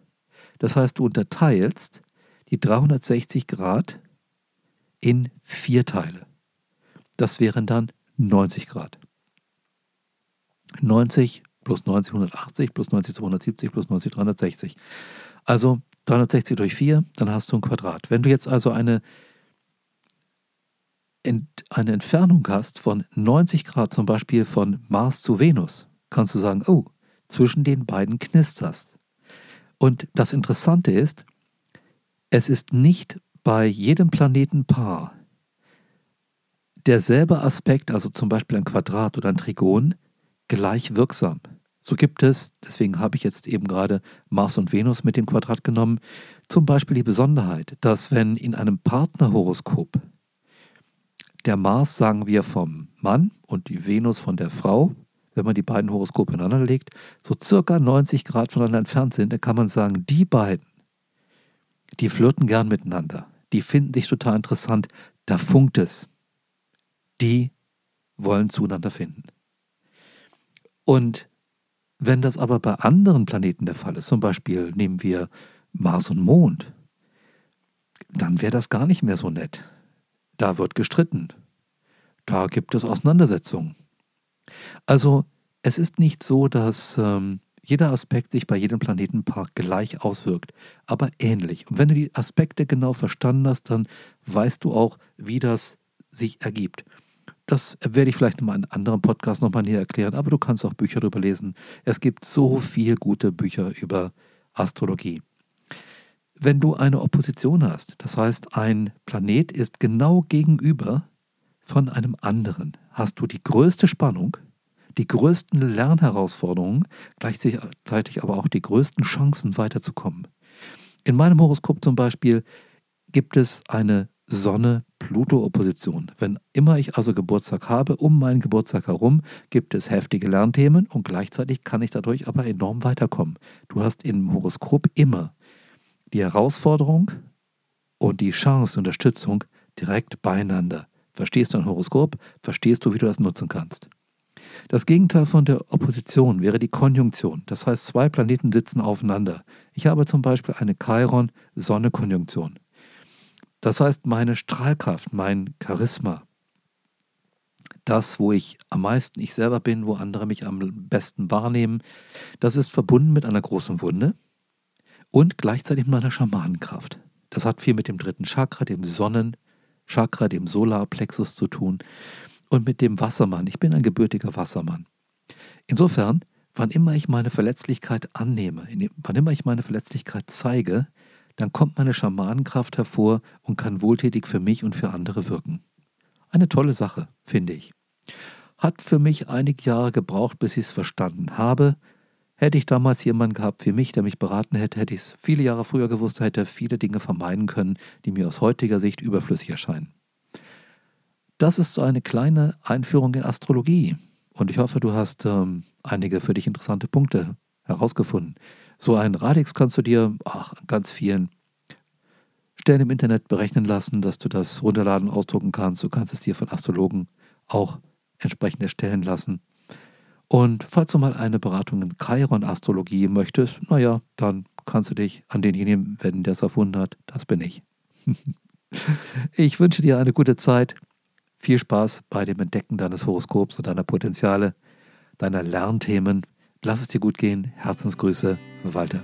Das 0.59 0.75
heißt, 0.75 0.99
du 0.99 1.05
unterteilst 1.05 2.01
die 2.49 2.59
360 2.59 3.47
Grad 3.47 3.99
in 4.99 5.29
vier 5.43 5.85
Teile. 5.85 6.25
Das 7.17 7.39
wären 7.39 7.65
dann 7.65 7.91
90 8.17 8.67
Grad. 8.67 8.99
90 10.81 11.43
plus 11.63 11.85
90, 11.85 12.13
180 12.13 12.73
plus 12.73 12.91
90, 12.91 13.15
270 13.15 13.71
plus 13.71 13.89
90, 13.89 14.11
360. 14.13 14.77
Also 15.47 15.79
360 16.05 16.57
durch 16.57 16.75
4, 16.75 17.03
dann 17.15 17.29
hast 17.31 17.51
du 17.51 17.57
ein 17.57 17.61
Quadrat. 17.61 18.11
Wenn 18.11 18.21
du 18.21 18.29
jetzt 18.29 18.47
also 18.47 18.69
eine, 18.69 19.01
eine 21.23 21.91
Entfernung 21.93 22.45
hast 22.47 22.79
von 22.79 23.05
90 23.15 23.63
Grad, 23.63 23.93
zum 23.93 24.05
Beispiel 24.05 24.45
von 24.45 24.85
Mars 24.89 25.21
zu 25.21 25.39
Venus, 25.39 25.87
kannst 26.09 26.35
du 26.35 26.39
sagen, 26.39 26.63
oh, 26.67 26.85
zwischen 27.29 27.63
den 27.63 27.85
beiden 27.85 28.19
knisterst. 28.19 28.99
Und 29.77 30.07
das 30.13 30.33
Interessante 30.33 30.91
ist, 30.91 31.25
es 32.29 32.49
ist 32.49 32.73
nicht 32.73 33.19
bei 33.43 33.65
jedem 33.65 34.09
Planetenpaar 34.09 35.13
derselbe 36.85 37.41
Aspekt, 37.41 37.91
also 37.91 38.09
zum 38.09 38.27
Beispiel 38.27 38.57
ein 38.57 38.65
Quadrat 38.65 39.17
oder 39.17 39.29
ein 39.29 39.37
Trigon, 39.37 39.95
gleich 40.47 40.95
wirksam. 40.95 41.39
So 41.87 41.95
gibt 41.95 42.21
es, 42.21 42.51
deswegen 42.61 42.99
habe 42.99 43.15
ich 43.15 43.23
jetzt 43.23 43.47
eben 43.47 43.65
gerade 43.65 44.01
Mars 44.27 44.57
und 44.57 44.73
Venus 44.73 45.05
mit 45.05 45.15
dem 45.15 45.25
Quadrat 45.25 45.63
genommen, 45.63 46.01
zum 46.49 46.65
Beispiel 46.65 46.95
die 46.95 47.03
Besonderheit, 47.03 47.77
dass 47.79 48.11
wenn 48.11 48.35
in 48.35 48.55
einem 48.55 48.77
Partnerhoroskop 48.77 49.97
der 51.45 51.55
Mars, 51.55 51.95
sagen 51.95 52.27
wir, 52.27 52.43
vom 52.43 52.89
Mann 52.97 53.31
und 53.43 53.69
die 53.69 53.85
Venus 53.85 54.19
von 54.19 54.35
der 54.35 54.49
Frau, 54.49 54.95
wenn 55.33 55.45
man 55.45 55.55
die 55.55 55.61
beiden 55.61 55.89
Horoskope 55.89 56.33
ineinander 56.33 56.65
legt, 56.65 56.89
so 57.21 57.33
circa 57.41 57.79
90 57.79 58.25
Grad 58.25 58.51
voneinander 58.51 58.79
entfernt 58.79 59.13
sind, 59.13 59.31
dann 59.31 59.39
kann 59.39 59.55
man 59.55 59.69
sagen, 59.69 60.05
die 60.07 60.25
beiden, 60.25 60.65
die 62.01 62.09
flirten 62.09 62.47
gern 62.47 62.67
miteinander, 62.67 63.27
die 63.53 63.61
finden 63.61 63.93
sich 63.93 64.09
total 64.09 64.35
interessant, 64.35 64.89
da 65.25 65.37
funkt 65.37 65.77
es. 65.77 66.09
Die 67.21 67.51
wollen 68.17 68.49
zueinander 68.49 68.91
finden. 68.91 69.23
Und 70.83 71.29
wenn 71.99 72.21
das 72.21 72.37
aber 72.37 72.59
bei 72.59 72.73
anderen 72.75 73.25
Planeten 73.25 73.65
der 73.65 73.75
Fall 73.75 73.97
ist, 73.97 74.07
zum 74.07 74.19
Beispiel 74.19 74.71
nehmen 74.75 75.01
wir 75.01 75.29
Mars 75.73 76.09
und 76.09 76.19
Mond, 76.19 76.71
dann 78.09 78.41
wäre 78.41 78.51
das 78.51 78.69
gar 78.69 78.85
nicht 78.85 79.03
mehr 79.03 79.17
so 79.17 79.29
nett. 79.29 79.65
Da 80.37 80.57
wird 80.57 80.75
gestritten. 80.75 81.29
Da 82.25 82.47
gibt 82.47 82.75
es 82.75 82.85
Auseinandersetzungen. 82.85 83.75
Also 84.85 85.25
es 85.63 85.77
ist 85.77 85.99
nicht 85.99 86.23
so, 86.23 86.47
dass 86.47 86.97
ähm, 86.97 87.39
jeder 87.63 87.91
Aspekt 87.91 88.31
sich 88.31 88.47
bei 88.47 88.55
jedem 88.55 88.79
Planetenpark 88.79 89.55
gleich 89.55 90.01
auswirkt, 90.01 90.53
aber 90.85 91.09
ähnlich. 91.19 91.69
Und 91.69 91.77
wenn 91.77 91.89
du 91.89 91.95
die 91.95 92.15
Aspekte 92.15 92.65
genau 92.65 92.93
verstanden 92.93 93.47
hast, 93.47 93.69
dann 93.69 93.87
weißt 94.25 94.63
du 94.63 94.73
auch, 94.73 94.97
wie 95.17 95.39
das 95.39 95.77
sich 96.11 96.41
ergibt. 96.41 96.85
Das 97.47 97.77
werde 97.81 98.09
ich 98.09 98.17
vielleicht 98.17 98.41
in 98.41 98.49
einem 98.49 98.65
anderen 98.69 99.01
Podcast 99.01 99.41
nochmal 99.41 99.63
näher 99.63 99.79
erklären, 99.79 100.13
aber 100.13 100.29
du 100.29 100.37
kannst 100.37 100.65
auch 100.65 100.73
Bücher 100.73 100.99
darüber 100.99 101.21
lesen. 101.21 101.55
Es 101.85 102.01
gibt 102.01 102.25
so 102.25 102.59
viele 102.59 102.95
gute 102.95 103.31
Bücher 103.31 103.71
über 103.81 104.11
Astrologie. 104.53 105.21
Wenn 106.35 106.59
du 106.59 106.75
eine 106.75 107.01
Opposition 107.01 107.63
hast, 107.63 107.95
das 107.99 108.17
heißt, 108.17 108.55
ein 108.55 108.91
Planet 109.05 109.53
ist 109.53 109.79
genau 109.79 110.25
gegenüber 110.27 111.07
von 111.61 111.87
einem 111.87 112.17
anderen, 112.21 112.73
hast 112.91 113.19
du 113.19 113.27
die 113.27 113.41
größte 113.41 113.87
Spannung, 113.87 114.35
die 114.97 115.07
größten 115.07 115.61
Lernherausforderungen, 115.61 116.85
gleichzeitig 117.19 118.23
aber 118.23 118.37
auch 118.37 118.49
die 118.49 118.61
größten 118.61 119.05
Chancen 119.05 119.57
weiterzukommen. 119.57 120.27
In 121.05 121.15
meinem 121.15 121.39
Horoskop 121.39 121.81
zum 121.81 121.95
Beispiel 121.95 122.43
gibt 123.09 123.37
es 123.37 123.63
eine 123.69 124.09
Sonne-Pluto-Opposition. 125.07 126.11
Wenn 126.17 126.39
immer 126.53 126.77
ich 126.77 126.95
also 126.95 127.13
Geburtstag 127.13 127.69
habe, 127.69 127.95
um 127.97 128.19
meinen 128.19 128.39
Geburtstag 128.39 128.87
herum, 128.87 129.21
gibt 129.49 129.73
es 129.73 129.89
heftige 129.89 130.27
Lernthemen 130.27 130.87
und 130.87 131.07
gleichzeitig 131.07 131.63
kann 131.63 131.81
ich 131.81 131.91
dadurch 131.91 132.27
aber 132.27 132.45
enorm 132.45 132.83
weiterkommen. 132.83 133.37
Du 133.69 133.83
hast 133.83 134.03
im 134.03 134.33
Horoskop 134.33 134.87
immer 134.95 135.33
die 136.13 136.21
Herausforderung 136.21 137.11
und 137.97 138.21
die 138.21 138.31
Chance, 138.31 138.77
Unterstützung 138.77 139.43
direkt 139.79 140.21
beieinander. 140.21 140.87
Verstehst 141.13 141.53
du 141.53 141.57
ein 141.57 141.65
Horoskop, 141.65 142.15
verstehst 142.43 142.85
du, 142.85 142.93
wie 142.93 142.99
du 142.99 143.05
das 143.05 143.19
nutzen 143.19 143.47
kannst. 143.47 143.89
Das 144.67 144.85
Gegenteil 144.85 145.25
von 145.25 145.45
der 145.45 145.61
Opposition 145.73 146.41
wäre 146.41 146.59
die 146.59 146.67
Konjunktion. 146.67 147.43
Das 147.47 147.65
heißt, 147.65 147.87
zwei 147.87 148.07
Planeten 148.07 148.51
sitzen 148.51 148.81
aufeinander. 148.81 149.43
Ich 149.73 149.87
habe 149.87 150.05
zum 150.05 150.21
Beispiel 150.21 150.55
eine 150.57 150.75
Chiron-Sonne-Konjunktion. 150.75 152.59
Das 153.61 153.79
heißt, 153.79 154.05
meine 154.05 154.35
Strahlkraft, 154.35 155.13
mein 155.13 155.55
Charisma, 155.63 156.23
das, 157.85 158.19
wo 158.19 158.31
ich 158.31 158.57
am 158.69 158.81
meisten 158.81 159.21
ich 159.21 159.33
selber 159.33 159.59
bin, 159.59 159.85
wo 159.85 159.95
andere 159.95 160.25
mich 160.25 160.45
am 160.45 160.59
besten 160.89 161.31
wahrnehmen, 161.31 161.81
das 162.39 162.55
ist 162.55 162.69
verbunden 162.69 163.13
mit 163.13 163.25
einer 163.25 163.41
großen 163.41 163.81
Wunde 163.81 164.13
und 165.11 165.37
gleichzeitig 165.37 165.85
mit 165.85 165.91
meiner 165.91 166.11
Schamanenkraft. 166.11 166.99
Das 167.29 167.45
hat 167.45 167.61
viel 167.61 167.73
mit 167.73 167.87
dem 167.87 167.97
dritten 167.97 168.25
Chakra, 168.25 168.65
dem 168.65 168.83
Sonnenchakra, 168.83 170.27
dem 170.27 170.47
Solarplexus 170.47 171.35
zu 171.35 171.47
tun 171.47 171.79
und 172.49 172.65
mit 172.65 172.81
dem 172.81 172.99
Wassermann. 172.99 173.47
Ich 173.47 173.59
bin 173.59 173.73
ein 173.73 173.83
gebürtiger 173.83 174.35
Wassermann. 174.35 174.85
Insofern, 175.65 176.21
wann 176.55 176.71
immer 176.71 176.93
ich 176.93 177.07
meine 177.07 177.29
Verletzlichkeit 177.29 178.09
annehme, 178.13 178.67
wann 178.97 179.15
immer 179.15 179.31
ich 179.31 179.45
meine 179.45 179.63
Verletzlichkeit 179.63 180.25
zeige, 180.27 180.87
dann 181.37 181.53
kommt 181.53 181.77
meine 181.77 181.93
Schamanenkraft 181.93 182.77
hervor 182.77 183.21
und 183.41 183.55
kann 183.55 183.81
wohltätig 183.81 184.27
für 184.27 184.39
mich 184.39 184.63
und 184.63 184.75
für 184.75 184.89
andere 184.89 185.29
wirken. 185.29 185.63
Eine 186.29 186.49
tolle 186.49 186.73
Sache, 186.73 187.07
finde 187.25 187.53
ich. 187.53 187.71
Hat 188.57 188.81
für 188.81 188.99
mich 188.99 189.29
einige 189.29 189.63
Jahre 189.63 189.91
gebraucht, 189.91 190.39
bis 190.39 190.57
ich 190.57 190.65
es 190.65 190.71
verstanden 190.71 191.37
habe. 191.37 191.77
Hätte 192.35 192.57
ich 192.57 192.65
damals 192.65 193.03
jemanden 193.03 193.35
gehabt 193.35 193.65
wie 193.65 193.71
mich, 193.71 193.91
der 193.91 194.03
mich 194.03 194.19
beraten 194.19 194.57
hätte, 194.57 194.79
hätte 194.79 194.93
ich 194.93 194.99
es 194.99 195.17
viele 195.21 195.43
Jahre 195.43 195.63
früher 195.63 195.87
gewusst, 195.87 196.19
hätte 196.19 196.45
viele 196.45 196.77
Dinge 196.77 196.99
vermeiden 196.99 197.45
können, 197.45 197.77
die 198.05 198.11
mir 198.11 198.27
aus 198.27 198.41
heutiger 198.41 198.79
Sicht 198.79 199.01
überflüssig 199.01 199.49
erscheinen. 199.49 199.93
Das 201.37 201.59
ist 201.59 201.73
so 201.73 201.81
eine 201.81 202.01
kleine 202.01 202.57
Einführung 202.63 203.13
in 203.13 203.23
Astrologie. 203.23 203.95
Und 204.33 204.49
ich 204.49 204.57
hoffe, 204.57 204.79
du 204.79 204.93
hast 204.93 205.25
ähm, 205.25 205.63
einige 205.83 206.19
für 206.19 206.33
dich 206.33 206.47
interessante 206.47 206.87
Punkte 206.87 207.35
herausgefunden. 207.63 208.35
So 208.77 208.95
ein 208.95 209.15
Radix 209.15 209.53
kannst 209.53 209.77
du 209.77 209.81
dir 209.81 210.15
ach, 210.25 210.53
an 210.53 210.67
ganz 210.67 210.91
vielen 210.91 211.29
Stellen 212.55 212.81
im 212.81 212.89
Internet 212.89 213.27
berechnen 213.27 213.65
lassen, 213.65 214.01
dass 214.01 214.17
du 214.17 214.29
das 214.29 214.61
runterladen, 214.61 215.09
ausdrucken 215.09 215.51
kannst. 215.51 215.83
Du 215.83 215.89
kannst 215.89 216.13
es 216.13 216.19
dir 216.19 216.35
von 216.35 216.49
Astrologen 216.49 217.07
auch 217.47 217.79
entsprechend 218.19 218.61
erstellen 218.63 219.03
lassen. 219.03 219.41
Und 220.27 220.65
falls 220.69 220.91
du 220.91 220.97
mal 220.97 221.13
eine 221.13 221.39
Beratung 221.39 221.81
in 221.81 221.95
Chiron-Astrologie 221.97 223.07
möchtest, 223.07 223.59
naja, 223.69 224.01
dann 224.17 224.45
kannst 224.65 224.89
du 224.89 224.95
dich 224.95 225.23
an 225.29 225.41
denjenigen 225.41 225.97
wenden, 226.01 226.23
der 226.23 226.33
es 226.33 226.41
erfunden 226.41 226.79
hat. 226.79 226.97
Das 227.05 227.25
bin 227.25 227.41
ich. 227.41 227.63
ich 229.35 229.59
wünsche 229.59 229.81
dir 229.81 229.97
eine 229.97 230.13
gute 230.13 230.35
Zeit. 230.35 230.75
Viel 231.39 231.59
Spaß 231.59 232.03
bei 232.09 232.25
dem 232.25 232.39
Entdecken 232.39 232.77
deines 232.77 233.05
Horoskops 233.05 233.57
und 233.57 233.67
deiner 233.67 233.83
Potenziale, 233.83 234.55
deiner 235.17 235.43
Lernthemen. 235.43 236.23
Lass 236.67 236.81
es 236.81 236.89
dir 236.89 236.99
gut 236.99 237.17
gehen. 237.17 237.53
Herzensgrüße, 237.55 238.37
Walter. 238.65 239.01